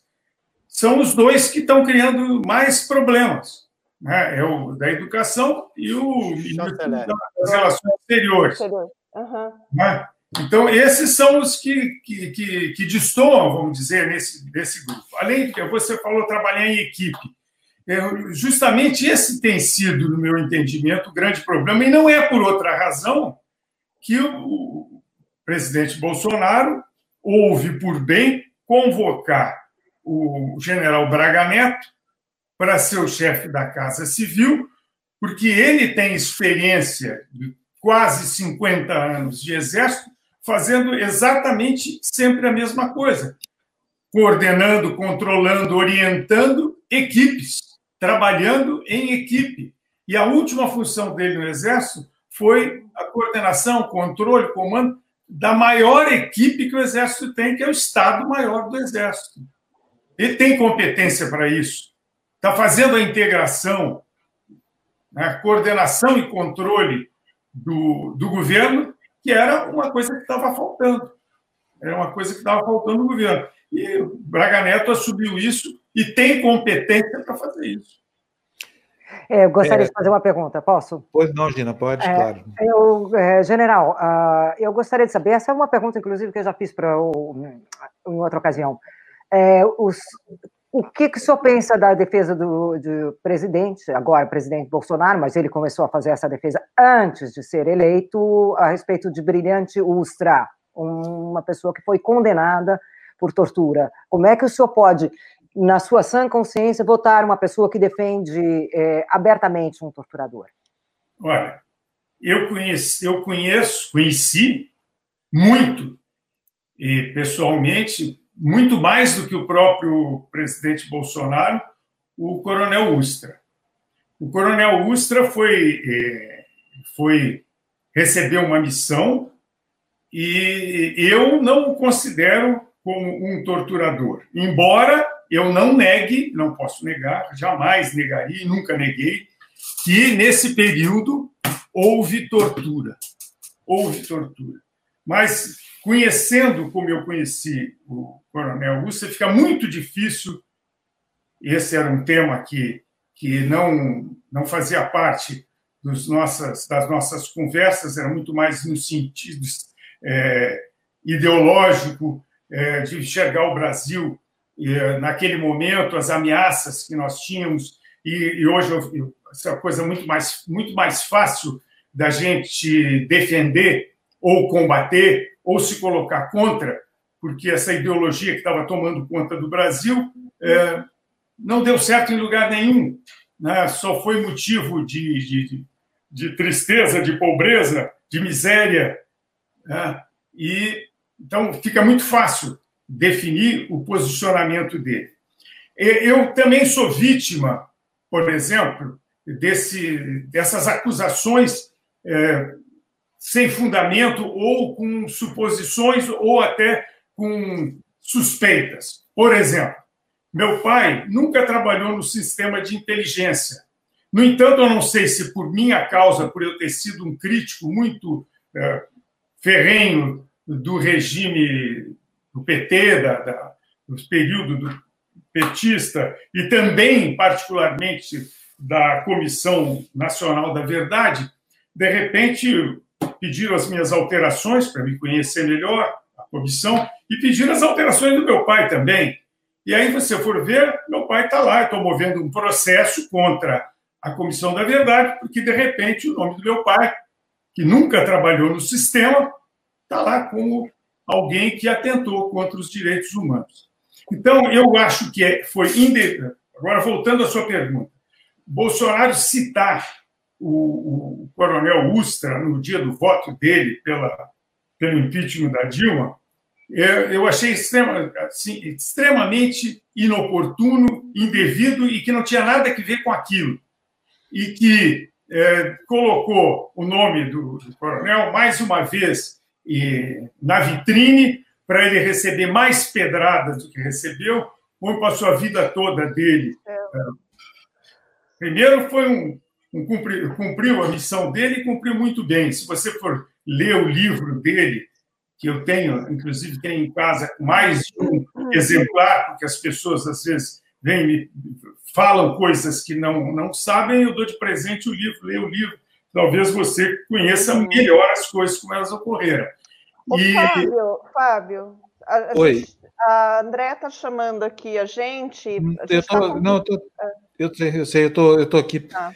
São 0.68 1.00
os 1.00 1.14
dois 1.14 1.52
que 1.52 1.60
estão 1.60 1.84
criando 1.84 2.42
mais 2.46 2.88
problemas. 2.88 3.68
Né? 4.02 4.40
É 4.40 4.44
o 4.44 4.72
da 4.72 4.90
educação 4.90 5.70
e 5.76 5.94
o 5.94 6.30
ministro 6.32 6.78
das 6.78 7.52
relações 7.52 7.94
exteriores. 8.00 8.60
Uhum. 8.60 9.52
Né? 9.74 10.08
Então, 10.38 10.70
esses 10.70 11.16
são 11.16 11.40
os 11.40 11.56
que, 11.56 12.00
que, 12.04 12.32
que, 12.32 12.74
que 12.74 12.86
destoam, 12.86 13.56
vamos 13.56 13.78
dizer, 13.80 14.08
nesse, 14.08 14.50
desse 14.52 14.86
grupo. 14.86 15.04
Além 15.18 15.48
de 15.48 15.54
que 15.54 15.64
você 15.66 15.98
falou 16.02 16.28
trabalhar 16.28 16.68
em 16.68 16.78
equipe. 16.78 17.18
É, 17.88 17.98
justamente 18.34 19.08
esse 19.08 19.42
tem 19.42 19.60
sido, 19.60 20.08
no 20.10 20.18
meu 20.18 20.38
entendimento, 20.38 21.10
o 21.10 21.14
grande 21.14 21.42
problema, 21.42 21.84
e 21.84 21.90
não 21.90 22.08
é 22.08 22.28
por 22.28 22.42
outra 22.42 22.78
razão 22.78 23.36
que 24.00 24.20
o 24.20 25.02
presidente 25.44 25.98
Bolsonaro 26.00 26.84
houve 27.24 27.80
por 27.80 28.00
bem 28.00 28.46
convocar 28.66 29.60
o 30.04 30.58
general 30.60 31.10
Braga 31.10 31.48
Neto 31.48 31.88
para 32.56 32.78
ser 32.78 33.00
o 33.00 33.08
chefe 33.08 33.48
da 33.48 33.66
Casa 33.66 34.06
Civil, 34.06 34.70
porque 35.20 35.48
ele 35.48 35.96
tem 35.96 36.14
experiência 36.14 37.26
de 37.32 37.56
quase 37.80 38.28
50 38.28 38.94
anos 38.94 39.42
de 39.42 39.54
exército, 39.54 40.12
fazendo 40.50 40.96
exatamente 40.96 42.00
sempre 42.02 42.48
a 42.48 42.52
mesma 42.52 42.92
coisa, 42.92 43.38
coordenando, 44.12 44.96
controlando, 44.96 45.76
orientando 45.76 46.76
equipes 46.90 47.70
trabalhando 48.00 48.84
em 48.88 49.12
equipe. 49.12 49.76
E 50.08 50.18
a 50.18 50.26
última 50.26 50.68
função 50.68 51.16
dele 51.16 51.38
no 51.38 51.48
Exército 51.48 52.10
foi 52.32 52.84
a 52.96 53.04
coordenação, 53.04 53.84
controle, 53.84 54.52
comando 54.54 55.00
da 55.28 55.54
maior 55.54 56.12
equipe 56.12 56.68
que 56.68 56.76
o 56.76 56.80
Exército 56.80 57.32
tem, 57.36 57.56
que 57.56 57.62
é 57.62 57.68
o 57.68 57.72
Estado-Maior 57.72 58.70
do 58.70 58.78
Exército. 58.78 59.42
Ele 60.18 60.36
tem 60.36 60.58
competência 60.58 61.30
para 61.30 61.48
isso. 61.48 61.90
Está 62.38 62.56
fazendo 62.56 62.96
a 62.96 63.02
integração, 63.02 64.02
a 65.16 65.20
né, 65.28 65.34
coordenação 65.44 66.18
e 66.18 66.28
controle 66.28 67.08
do, 67.54 68.16
do 68.18 68.30
governo, 68.32 68.96
que 69.22 69.32
era 69.32 69.70
uma 69.70 69.92
coisa 69.92 70.14
que 70.14 70.22
estava 70.22 70.56
faltando. 70.56 71.12
Era 71.82 71.96
uma 71.96 72.12
coisa 72.12 72.34
que 72.34 72.40
estava 72.40 72.66
faltando 72.66 72.98
no 73.00 73.08
governo. 73.08 73.48
E 73.72 74.02
o 74.02 74.18
Braga 74.20 74.62
Neto 74.62 74.92
assumiu 74.92 75.38
isso 75.38 75.70
e 75.96 76.06
tem 76.06 76.42
competência 76.42 77.24
para 77.24 77.38
fazer 77.38 77.66
isso. 77.68 78.00
É, 79.30 79.46
eu 79.46 79.50
gostaria 79.50 79.86
é, 79.86 79.88
de 79.88 79.94
fazer 79.94 80.10
uma 80.10 80.20
pergunta, 80.20 80.62
posso? 80.62 81.04
Pois 81.12 81.34
não, 81.34 81.50
Gina, 81.52 81.74
pode, 81.74 82.06
é, 82.06 82.16
claro. 82.16 82.44
Eu, 82.60 83.16
é, 83.16 83.44
general, 83.44 83.92
uh, 83.92 84.54
eu 84.60 84.72
gostaria 84.72 85.06
de 85.06 85.12
saber, 85.12 85.32
essa 85.32 85.52
é 85.52 85.54
uma 85.54 85.68
pergunta, 85.68 86.00
inclusive, 86.00 86.32
que 86.32 86.40
eu 86.40 86.44
já 86.44 86.54
fiz 86.54 86.72
para 86.72 86.96
em 86.96 88.20
outra 88.20 88.40
ocasião. 88.40 88.80
É, 89.32 89.64
os, 89.78 90.00
O 90.72 90.84
que, 90.84 91.10
que 91.10 91.18
o 91.18 91.22
senhor 91.22 91.38
pensa 91.38 91.78
da 91.78 91.96
defesa 91.96 92.36
do, 92.36 92.78
do 92.80 93.18
presidente, 93.24 93.92
agora 93.92 94.28
presidente 94.28 94.70
Bolsonaro, 94.70 95.20
mas 95.20 95.36
ele 95.36 95.50
começou 95.50 95.84
a 95.84 95.90
fazer 95.90 96.12
essa 96.12 96.30
defesa 96.30 96.62
antes 96.78 97.34
de 97.34 97.42
ser 97.42 97.68
eleito, 97.68 98.56
a 98.58 98.70
respeito 98.70 99.12
de 99.12 99.22
Brilhante 99.22 99.82
Ustra, 99.82 100.48
uma 100.76 101.42
pessoa 101.42 101.74
que 101.74 101.82
foi 101.82 101.98
condenada 101.98 102.80
por 103.18 103.34
tortura. 103.34 103.92
Como 104.08 104.28
é 104.28 104.36
que 104.36 104.46
o 104.46 104.50
senhor 104.50 104.70
pode, 104.70 105.12
na 105.56 105.80
sua 105.80 106.04
sã 106.04 106.30
consciência, 106.30 106.86
votar 106.86 107.26
uma 107.26 107.36
pessoa 107.36 107.70
que 107.70 107.80
defende 107.80 108.70
é, 108.74 109.06
abertamente 109.10 109.84
um 109.84 109.92
torturador? 109.92 110.46
Olha, 111.20 111.60
eu 112.22 112.48
conheço, 112.48 113.04
eu 113.04 113.24
conheço, 113.24 113.92
conheci 113.92 114.70
muito, 115.34 115.98
e 116.78 117.12
pessoalmente, 117.14 118.20
muito 118.40 118.80
mais 118.80 119.16
do 119.16 119.28
que 119.28 119.36
o 119.36 119.46
próprio 119.46 120.26
presidente 120.32 120.90
Bolsonaro, 120.90 121.62
o 122.18 122.42
coronel 122.42 122.96
Ustra. 122.96 123.40
O 124.18 124.30
coronel 124.30 124.88
Ustra 124.88 125.30
foi, 125.30 125.82
é, 125.86 126.46
foi 126.96 127.44
recebeu 127.94 128.46
uma 128.46 128.60
missão 128.60 129.32
e 130.12 130.96
eu 130.98 131.42
não 131.42 131.72
o 131.72 131.76
considero 131.76 132.62
como 132.84 133.28
um 133.28 133.44
torturador, 133.44 134.24
embora 134.34 135.06
eu 135.30 135.54
não 135.54 135.76
negue, 135.76 136.32
não 136.34 136.56
posso 136.56 136.84
negar, 136.84 137.30
jamais 137.36 137.94
negaria, 137.94 138.48
nunca 138.48 138.78
neguei, 138.78 139.28
que 139.84 140.16
nesse 140.16 140.56
período 140.56 141.30
houve 141.74 142.28
tortura. 142.30 142.98
Houve 143.66 144.08
tortura. 144.08 144.60
Mas 145.06 145.58
conhecendo 145.84 146.72
como 146.72 146.90
eu 146.90 147.04
conheci 147.04 147.78
o 147.88 148.22
Coronel 148.32 148.86
Ustra, 148.86 149.10
fica 149.10 149.32
muito 149.32 149.68
difícil. 149.68 150.42
Esse 151.42 151.76
era 151.76 151.90
um 151.90 152.04
tema 152.04 152.42
que, 152.44 152.84
que 153.16 153.42
não, 153.42 154.16
não 154.32 154.46
fazia 154.46 154.86
parte 154.86 155.48
dos 155.82 156.10
nossas, 156.10 156.68
das 156.68 156.90
nossas 156.90 157.30
conversas, 157.30 157.98
era 157.98 158.10
muito 158.10 158.34
mais 158.34 158.66
no 158.66 158.76
sentido 158.76 159.46
é, 160.04 160.62
ideológico, 161.06 162.26
é, 162.52 162.82
de 162.82 162.98
enxergar 162.98 163.50
o 163.50 163.54
Brasil 163.54 164.20
é, 164.60 165.00
naquele 165.00 165.38
momento, 165.38 165.96
as 165.96 166.10
ameaças 166.10 166.86
que 166.86 166.96
nós 166.96 167.22
tínhamos, 167.22 167.80
e, 168.04 168.12
e 168.12 168.48
hoje 168.48 168.72
eu, 168.72 169.16
essa 169.32 169.56
coisa 169.58 169.86
muito 169.86 170.06
mais, 170.06 170.44
muito 170.48 170.74
mais 170.74 171.04
fácil 171.04 171.62
da 171.94 172.10
gente 172.10 173.06
defender 173.08 173.94
ou 174.22 174.50
combater 174.50 175.29
ou 175.50 175.58
se 175.58 175.80
colocar 175.80 176.30
contra, 176.30 176.80
porque 177.20 177.50
essa 177.50 177.74
ideologia 177.74 178.34
que 178.34 178.38
estava 178.38 178.68
tomando 178.68 179.08
conta 179.08 179.36
do 179.36 179.50
Brasil 179.50 180.14
é, 180.40 180.84
não 181.40 181.64
deu 181.64 181.80
certo 181.80 182.14
em 182.14 182.20
lugar 182.20 182.52
nenhum, 182.52 183.00
né? 183.40 183.68
só 183.68 184.00
foi 184.04 184.22
motivo 184.22 184.86
de, 184.86 185.18
de, 185.18 185.66
de, 186.12 186.36
tristeza, 186.36 187.02
de 187.02 187.18
pobreza, 187.18 187.92
de 188.12 188.22
miséria. 188.22 189.00
Né? 189.66 190.04
E 190.36 190.88
então 191.20 191.52
fica 191.52 191.84
muito 191.84 192.04
fácil 192.04 192.60
definir 192.88 193.66
o 193.72 193.84
posicionamento 193.84 194.78
dele. 194.78 195.10
Eu 195.76 196.32
também 196.36 196.64
sou 196.64 196.92
vítima, 196.92 197.68
por 198.08 198.30
exemplo, 198.30 199.00
desse, 199.26 199.98
dessas 200.28 200.68
acusações 200.68 201.72
é, 202.06 202.54
sem 203.20 203.50
fundamento 203.50 204.26
ou 204.26 204.74
com 204.76 205.08
suposições 205.10 206.08
ou 206.08 206.40
até 206.40 206.88
com 207.14 207.78
suspeitas. 208.02 209.04
Por 209.14 209.36
exemplo, 209.36 209.76
meu 210.34 210.60
pai 210.60 211.06
nunca 211.10 211.46
trabalhou 211.46 211.98
no 211.98 212.04
sistema 212.04 212.62
de 212.62 212.78
inteligência. 212.78 213.62
No 214.12 214.24
entanto, 214.24 214.62
eu 214.62 214.70
não 214.70 214.82
sei 214.82 215.08
se 215.08 215.34
por 215.34 215.52
minha 215.52 215.86
causa, 215.86 216.30
por 216.30 216.42
eu 216.42 216.58
ter 216.58 216.70
sido 216.70 217.06
um 217.06 217.16
crítico 217.16 217.72
muito 217.72 218.26
é, 218.56 218.84
ferrenho 219.42 220.28
do 220.48 220.78
regime 220.78 221.96
do 222.34 222.44
PT, 222.44 223.02
da, 223.02 223.20
da, 223.20 223.56
do 223.88 223.96
período 224.08 224.58
do 224.58 224.84
petista, 225.32 226.16
e 226.34 226.48
também, 226.50 227.16
particularmente, 227.16 228.28
da 228.58 229.02
Comissão 229.02 229.86
Nacional 229.94 230.54
da 230.54 230.62
Verdade, 230.62 231.30
de 231.76 231.90
repente 231.90 232.82
pediram 233.20 233.56
as 233.56 233.70
minhas 233.70 233.92
alterações 233.92 234.68
para 234.68 234.84
me 234.84 234.98
conhecer 234.98 235.48
melhor, 235.48 235.94
a 236.18 236.24
comissão, 236.24 236.88
e 237.10 237.18
pediram 237.18 237.54
as 237.54 237.62
alterações 237.62 238.14
do 238.14 238.26
meu 238.26 238.46
pai 238.46 238.68
também. 238.68 239.20
E 239.66 239.74
aí 239.74 239.92
você 239.92 240.18
for 240.18 240.44
ver, 240.44 240.80
meu 240.90 241.06
pai 241.08 241.26
está 241.26 241.42
lá, 241.42 241.64
estou 241.64 241.82
movendo 241.82 242.24
um 242.24 242.32
processo 242.32 243.10
contra 243.10 243.70
a 244.02 244.12
Comissão 244.12 244.54
da 244.54 244.64
Verdade, 244.64 245.20
porque 245.20 245.42
de 245.42 245.52
repente 245.52 246.10
o 246.10 246.14
nome 246.14 246.38
do 246.38 246.44
meu 246.44 246.64
pai, 246.64 246.94
que 247.54 247.64
nunca 247.64 248.06
trabalhou 248.06 248.50
no 248.50 248.60
sistema, 248.60 249.32
está 249.84 250.02
lá 250.02 250.24
como 250.24 250.72
alguém 251.06 251.58
que 251.58 251.68
atentou 251.68 252.30
contra 252.30 252.60
os 252.60 252.70
direitos 252.70 253.14
humanos. 253.14 253.70
Então, 254.12 254.52
eu 254.52 254.76
acho 254.78 255.12
que 255.12 255.24
é, 255.24 255.44
foi. 255.44 255.68
Agora, 256.56 256.82
voltando 256.82 257.24
à 257.24 257.28
sua 257.28 257.46
pergunta, 257.46 257.92
Bolsonaro 258.46 259.14
citar 259.14 259.99
o, 260.40 261.24
o 261.24 261.30
coronel 261.36 261.94
Ustra, 261.94 262.40
no 262.40 262.62
dia 262.62 262.80
do 262.80 262.94
voto 262.94 263.38
dele 263.40 263.76
pela, 263.84 264.30
pelo 264.78 265.00
impeachment 265.00 265.52
da 265.52 265.64
Dilma, 265.64 266.16
eu, 266.70 267.12
eu 267.12 267.28
achei 267.28 267.52
extrema, 267.52 268.12
assim, 268.18 268.60
extremamente 268.60 269.82
inoportuno, 269.96 271.12
indevido 271.16 271.88
e 271.88 272.02
que 272.02 272.12
não 272.12 272.24
tinha 272.24 272.46
nada 272.46 272.70
a 272.70 272.76
ver 272.76 273.04
com 273.04 273.12
aquilo. 273.12 273.60
E 274.32 274.54
que 274.54 275.10
é, 275.32 275.78
colocou 275.88 276.72
o 276.76 276.86
nome 276.86 277.30
do, 277.32 277.58
do, 277.58 277.76
coronel 277.78 278.32
mais 278.32 278.62
uma 278.62 278.84
vez 278.84 279.40
e, 279.66 280.24
na 280.42 280.60
vitrine 280.60 281.44
para 281.68 281.86
ele 281.86 282.00
receber 282.00 282.48
mais 282.48 282.88
pedradas 282.88 283.64
do 283.64 283.72
que 283.72 283.82
recebeu, 283.82 284.48
como 284.80 285.00
passou 285.00 285.28
a 285.30 285.36
vida 285.36 285.70
toda 285.70 286.08
dele. 286.08 286.56
É. 286.68 286.78
Primeiro 288.40 288.90
foi 288.90 289.08
um, 289.08 289.40
cumpriu, 289.72 290.36
cumpriu 290.36 290.84
a 290.84 290.88
missão 290.88 291.32
dele 291.32 291.62
e 291.62 291.64
cumpriu 291.64 291.96
muito 291.96 292.24
bem. 292.24 292.52
Se 292.52 292.66
você 292.66 292.92
for 293.00 293.28
ler 293.46 293.76
o 293.76 293.88
livro 293.88 294.40
dele, 294.42 294.88
que 295.38 295.48
eu 295.48 295.64
tenho, 295.64 296.12
inclusive 296.12 296.62
tenho 296.62 296.84
em 296.86 296.92
casa 296.92 297.30
mais 297.40 297.80
de 297.80 297.94
um 298.02 298.52
exemplar, 298.52 299.28
porque 299.28 299.46
as 299.46 299.58
pessoas 299.58 300.06
às 300.06 300.24
vezes 300.24 300.62
vêm 300.82 301.08
me 301.08 301.32
falam 301.94 302.38
coisas 302.38 302.84
que 302.84 302.96
não, 302.96 303.32
não 303.34 303.54
sabem, 303.54 304.04
eu 304.04 304.14
dou 304.14 304.26
de 304.26 304.38
presente 304.38 304.90
o 304.90 304.94
livro, 304.94 305.26
leio 305.26 305.46
o 305.46 305.50
livro, 305.50 305.78
talvez 306.14 306.52
você 306.52 306.98
conheça 307.08 307.56
melhor 307.56 308.10
as 308.12 308.28
coisas 308.30 308.58
como 308.58 308.74
elas 308.74 308.92
ocorreram. 308.92 309.48
E... 310.18 310.34
Fábio, 310.34 311.00
Fábio, 311.14 311.80
a, 312.06 312.34
Oi. 312.36 312.66
a 313.00 313.42
André 313.42 313.74
está 313.74 313.90
chamando 313.90 314.44
aqui 314.44 314.78
a 314.78 314.86
gente. 314.86 315.50
A 315.80 315.86
gente 315.86 315.94
eu 315.94 316.04
tô, 316.04 316.34
tá 316.34 316.40
não, 316.40 316.56
eu, 316.58 316.64
tô, 316.64 316.82
eu 317.38 317.56
sei, 317.56 317.80
eu 317.80 317.86
sei, 317.86 318.06
eu 318.06 318.14
tô, 318.14 318.40
eu 318.40 318.50
tô 318.50 318.58
aqui. 318.58 318.88
Ah. 318.94 319.14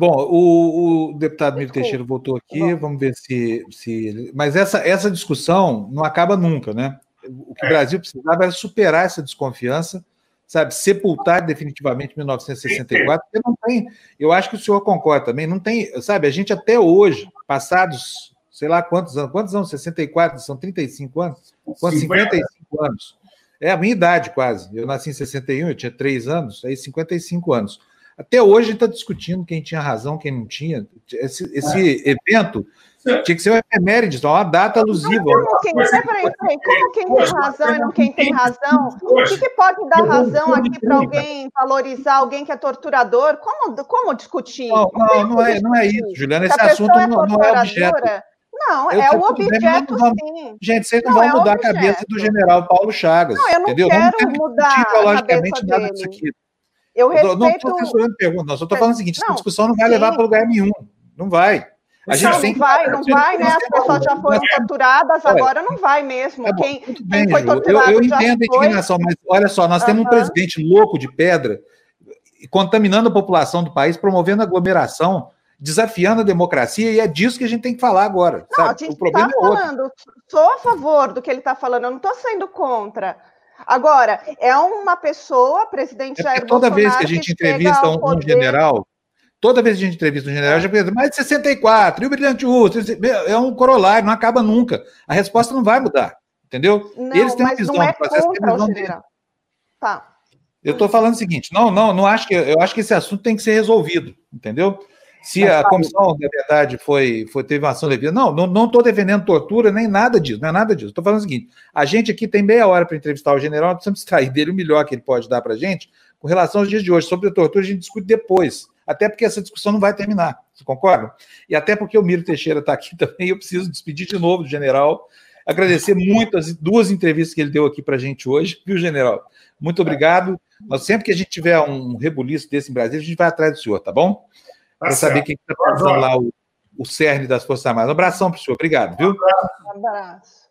Bom, 0.00 0.16
o, 0.30 1.10
o 1.10 1.18
deputado 1.18 1.58
Miro 1.58 1.74
Teixeira 1.74 2.02
voltou 2.02 2.34
aqui, 2.34 2.72
vamos 2.72 2.98
ver 2.98 3.14
se, 3.14 3.62
se. 3.70 4.32
Mas 4.34 4.56
essa, 4.56 4.78
essa 4.78 5.10
discussão 5.10 5.90
não 5.92 6.02
acaba 6.02 6.38
nunca, 6.38 6.72
né? 6.72 6.98
O 7.22 7.54
que 7.54 7.66
o 7.66 7.68
Brasil 7.68 8.00
precisava 8.00 8.44
era 8.44 8.50
superar 8.50 9.04
essa 9.04 9.22
desconfiança, 9.22 10.02
sabe, 10.46 10.72
sepultar 10.72 11.44
definitivamente 11.44 12.16
1964, 12.16 13.26
porque 13.30 13.46
não 13.46 13.54
tem. 13.62 13.88
Eu 14.18 14.32
acho 14.32 14.48
que 14.48 14.56
o 14.56 14.58
senhor 14.58 14.80
concorda 14.80 15.26
também, 15.26 15.46
não 15.46 15.58
tem, 15.58 15.92
sabe, 16.00 16.26
a 16.26 16.30
gente 16.30 16.50
até 16.50 16.80
hoje, 16.80 17.28
passados, 17.46 18.34
sei 18.50 18.70
lá 18.70 18.82
quantos 18.82 19.18
anos, 19.18 19.30
quantos 19.30 19.54
anos? 19.54 19.68
64, 19.68 20.38
são 20.38 20.56
35 20.56 21.20
anos? 21.20 21.54
Quantos? 21.78 22.00
55 22.00 22.82
anos. 22.82 23.18
É 23.60 23.70
a 23.70 23.76
minha 23.76 23.92
idade 23.92 24.30
quase. 24.30 24.74
Eu 24.74 24.86
nasci 24.86 25.10
em 25.10 25.12
61, 25.12 25.68
eu 25.68 25.74
tinha 25.74 25.92
3 25.92 26.26
anos, 26.26 26.64
aí 26.64 26.74
55 26.74 27.52
anos. 27.52 27.89
Até 28.16 28.42
hoje 28.42 28.68
a 28.68 28.72
gente 28.72 28.74
está 28.74 28.86
discutindo 28.86 29.44
quem 29.44 29.62
tinha 29.62 29.80
razão, 29.80 30.18
quem 30.18 30.30
não 30.30 30.46
tinha. 30.46 30.86
Esse, 31.12 31.44
esse 31.56 32.02
é. 32.06 32.10
evento 32.10 32.66
tinha 33.24 33.34
que 33.34 33.38
ser 33.38 33.50
uma 33.50 33.62
efeméride, 33.66 34.24
uma 34.24 34.44
data 34.44 34.80
alusiva. 34.80 35.24
Como 35.24 35.60
quem, 35.60 35.74
peraí, 35.74 36.02
peraí, 36.02 36.58
como 36.62 36.92
quem 36.92 37.14
tem 37.14 37.24
razão 37.32 37.74
e 37.74 37.78
não 37.78 37.90
quem 37.90 38.12
tem 38.12 38.32
razão? 38.32 38.88
O 39.02 39.24
que, 39.24 39.38
que 39.38 39.50
pode 39.50 39.88
dar 39.88 40.04
razão 40.06 40.54
aqui 40.54 40.78
para 40.78 40.96
alguém 40.96 41.50
valorizar 41.54 42.16
alguém 42.16 42.44
que 42.44 42.52
é 42.52 42.56
torturador? 42.56 43.38
Como, 43.38 43.74
como 43.84 44.14
discutir? 44.14 44.68
Não, 44.68 44.90
não, 44.94 45.28
não, 45.28 45.46
é, 45.46 45.60
não 45.60 45.74
é 45.74 45.86
isso, 45.86 46.14
Juliana. 46.14 46.44
Esse 46.44 46.60
assunto 46.60 46.98
é 46.98 47.06
não, 47.06 47.26
não, 47.26 47.42
é 47.42 47.52
objeto. 47.52 48.02
Não, 48.52 48.90
é 48.90 49.10
o 49.16 49.20
objeto, 49.20 49.98
sim. 49.98 50.58
Gente, 50.60 50.86
vocês 50.86 51.02
não, 51.02 51.12
não 51.12 51.18
vão 51.20 51.28
é 51.28 51.32
mudar 51.32 51.52
objeto. 51.52 51.70
a 51.70 51.72
cabeça 51.72 52.04
do 52.06 52.18
general 52.18 52.66
Paulo 52.66 52.92
Chagas. 52.92 53.38
Não, 53.38 53.48
eu 53.48 53.60
não 53.60 53.62
entendeu? 53.62 53.88
quero 53.88 54.16
não 54.20 54.32
mudar 54.32 54.86
ideologicamente 54.86 55.66
nada 55.66 55.90
disso 55.90 56.04
aqui. 56.04 56.30
Eu 57.00 57.08
respeito... 57.08 57.38
Não 57.38 57.50
estou 57.50 57.78
censurando 57.78 58.16
pergunta, 58.16 58.44
não. 58.44 58.56
Só 58.56 58.64
estou 58.64 58.78
falando 58.78 58.94
o 58.94 58.96
seguinte: 58.96 59.20
essa 59.22 59.32
discussão 59.32 59.68
não 59.68 59.76
vai 59.76 59.86
sim. 59.86 59.92
levar 59.92 60.12
para 60.12 60.22
lugar 60.22 60.46
nenhum. 60.46 60.70
Não 61.16 61.28
vai. 61.28 61.66
A 62.08 62.16
gente 62.16 62.32
não, 62.32 62.40
tem... 62.40 62.54
vai, 62.54 62.90
não 62.90 63.02
vai, 63.02 63.38
né? 63.38 63.46
As 63.46 63.68
pessoas 63.68 64.02
já 64.02 64.16
foram 64.16 64.40
torturadas, 64.56 65.24
agora 65.26 65.62
não 65.62 65.76
vai 65.76 66.02
mesmo. 66.02 66.44
Tá 66.44 66.54
quem, 66.56 66.82
bem, 67.02 67.26
quem 67.26 67.30
foi 67.30 67.44
torturado 67.44 67.90
eu, 67.90 67.98
eu 67.98 68.02
entendo 68.02 68.42
a 68.42 68.56
indignação, 68.56 68.98
mas 69.00 69.14
olha 69.28 69.48
só, 69.48 69.68
nós 69.68 69.82
uhum. 69.82 69.86
temos 69.86 70.06
um 70.06 70.08
presidente 70.08 70.62
louco 70.62 70.98
de 70.98 71.10
pedra 71.12 71.60
contaminando 72.50 73.10
a 73.10 73.12
população 73.12 73.62
do 73.62 73.72
país, 73.72 73.96
promovendo 73.96 74.42
aglomeração, 74.42 75.30
desafiando 75.58 76.22
a 76.22 76.24
democracia, 76.24 76.90
e 76.90 77.00
é 77.00 77.06
disso 77.06 77.38
que 77.38 77.44
a 77.44 77.48
gente 77.48 77.62
tem 77.62 77.74
que 77.74 77.80
falar 77.80 78.04
agora. 78.04 78.46
Não, 78.50 78.66
sabe? 78.66 78.84
a 78.84 78.86
gente 78.88 79.04
está 79.04 79.28
é 79.28 79.30
falando, 79.30 79.92
sou 80.26 80.54
a 80.54 80.58
favor 80.58 81.12
do 81.12 81.20
que 81.20 81.30
ele 81.30 81.40
está 81.40 81.54
falando, 81.54 81.84
eu 81.84 81.90
não 81.90 81.98
estou 81.98 82.14
sendo 82.14 82.48
contra. 82.48 83.16
Agora, 83.66 84.20
é 84.38 84.56
uma 84.56 84.96
pessoa, 84.96 85.66
presidente 85.66 86.20
é 86.20 86.24
Jair 86.24 86.46
toda 86.46 86.70
Bolsonaro, 86.70 86.74
vez 86.74 86.96
que 86.96 87.04
a 87.04 87.08
gente 87.08 87.26
que 87.26 87.32
entrevista 87.32 87.88
um, 87.88 88.16
um, 88.16 88.20
general, 88.20 88.86
toda 89.40 89.62
vez 89.62 89.76
que 89.76 89.84
a 89.84 89.86
gente 89.86 89.96
entrevista 89.96 90.30
um 90.30 90.32
general, 90.32 90.60
já 90.60 90.68
mais 90.92 91.10
de 91.10 91.16
64, 91.16 92.02
e 92.02 92.06
o 92.06 92.10
brilhante 92.10 92.46
urso, 92.46 92.78
é 93.26 93.36
um 93.36 93.54
corolário, 93.54 94.06
não 94.06 94.12
acaba 94.12 94.42
nunca. 94.42 94.82
A 95.06 95.14
resposta 95.14 95.54
não 95.54 95.62
vai 95.62 95.80
mudar, 95.80 96.16
entendeu? 96.44 96.92
Não, 96.96 97.14
Eles 97.14 97.34
têm 97.34 97.46
uma 97.46 97.54
visão 97.54 97.74
não 97.74 97.82
é 97.82 97.92
do 97.92 97.98
processo, 97.98 98.26
contra 98.26 98.54
o 98.54 98.66
general. 98.66 99.04
Tá. 99.78 100.06
Eu 100.62 100.72
estou 100.72 100.88
falando 100.88 101.14
o 101.14 101.18
seguinte, 101.18 101.50
não, 101.52 101.70
não, 101.70 101.92
não 101.92 102.06
acho 102.06 102.28
que 102.28 102.34
eu 102.34 102.60
acho 102.60 102.74
que 102.74 102.80
esse 102.80 102.92
assunto 102.92 103.22
tem 103.22 103.34
que 103.34 103.42
ser 103.42 103.52
resolvido, 103.52 104.14
entendeu? 104.32 104.78
Se 105.22 105.44
a 105.44 105.62
comissão, 105.64 106.16
na 106.18 106.28
verdade, 106.28 106.78
foi, 106.78 107.26
foi, 107.30 107.44
teve 107.44 107.64
uma 107.64 107.72
ação 107.72 107.88
devida. 107.88 108.10
Não, 108.10 108.32
não 108.32 108.64
estou 108.64 108.82
defendendo 108.82 109.24
tortura 109.24 109.70
nem 109.70 109.86
nada 109.86 110.18
disso, 110.18 110.40
não 110.40 110.48
é 110.48 110.52
nada 110.52 110.74
disso. 110.74 110.88
Estou 110.88 111.04
falando 111.04 111.18
o 111.18 111.22
seguinte: 111.22 111.48
a 111.74 111.84
gente 111.84 112.10
aqui 112.10 112.26
tem 112.26 112.42
meia 112.42 112.66
hora 112.66 112.86
para 112.86 112.96
entrevistar 112.96 113.34
o 113.34 113.38
general, 113.38 113.74
precisamos 113.74 114.00
extrair 114.00 114.30
dele 114.30 114.50
o 114.50 114.54
melhor 114.54 114.84
que 114.84 114.94
ele 114.94 115.02
pode 115.02 115.28
dar 115.28 115.42
para 115.42 115.54
a 115.54 115.56
gente 115.56 115.90
com 116.18 116.26
relação 116.26 116.62
aos 116.62 116.70
dias 116.70 116.82
de 116.82 116.90
hoje. 116.90 117.06
Sobre 117.06 117.28
a 117.28 117.32
tortura, 117.32 117.64
a 117.64 117.68
gente 117.68 117.80
discute 117.80 118.06
depois, 118.06 118.66
até 118.86 119.08
porque 119.08 119.24
essa 119.24 119.42
discussão 119.42 119.72
não 119.72 119.80
vai 119.80 119.94
terminar. 119.94 120.38
Você 120.54 120.64
concorda? 120.64 121.12
E 121.48 121.54
até 121.54 121.76
porque 121.76 121.98
o 121.98 122.02
Miro 122.02 122.24
Teixeira 122.24 122.60
está 122.60 122.72
aqui 122.72 122.96
também, 122.98 123.28
eu 123.28 123.36
preciso 123.36 123.70
despedir 123.70 124.06
de 124.06 124.18
novo 124.18 124.44
do 124.44 124.48
general. 124.48 125.06
Agradecer 125.46 125.94
muito 125.94 126.38
as 126.38 126.54
duas 126.54 126.90
entrevistas 126.90 127.34
que 127.34 127.40
ele 127.40 127.50
deu 127.50 127.66
aqui 127.66 127.82
para 127.82 127.96
a 127.96 127.98
gente 127.98 128.28
hoje, 128.28 128.62
viu, 128.64 128.78
general? 128.78 129.24
Muito 129.60 129.82
obrigado. 129.82 130.40
Mas 130.66 130.84
sempre 130.84 131.04
que 131.06 131.10
a 131.10 131.16
gente 131.16 131.30
tiver 131.30 131.58
um 131.58 131.96
rebuliço 131.96 132.48
desse 132.48 132.70
em 132.70 132.74
Brasília, 132.74 133.00
a 133.00 133.04
gente 133.04 133.16
vai 133.16 133.28
atrás 133.28 133.52
do 133.52 133.58
senhor, 133.58 133.80
tá 133.80 133.90
bom? 133.90 134.24
Tá 134.80 134.86
para 134.86 134.96
saber 134.96 135.22
quem 135.22 135.36
está 135.36 135.54
pensando 135.54 136.00
lá 136.00 136.16
o, 136.16 136.32
o 136.78 136.86
cerne 136.86 137.26
das 137.26 137.44
Forças 137.44 137.66
Armadas. 137.66 137.90
Um 137.90 137.92
abração 137.92 138.30
para 138.30 138.40
o 138.40 138.42
senhor. 138.42 138.54
Obrigado, 138.54 138.96
viu? 138.96 139.14
Um 139.66 139.70
abraço. 139.70 140.48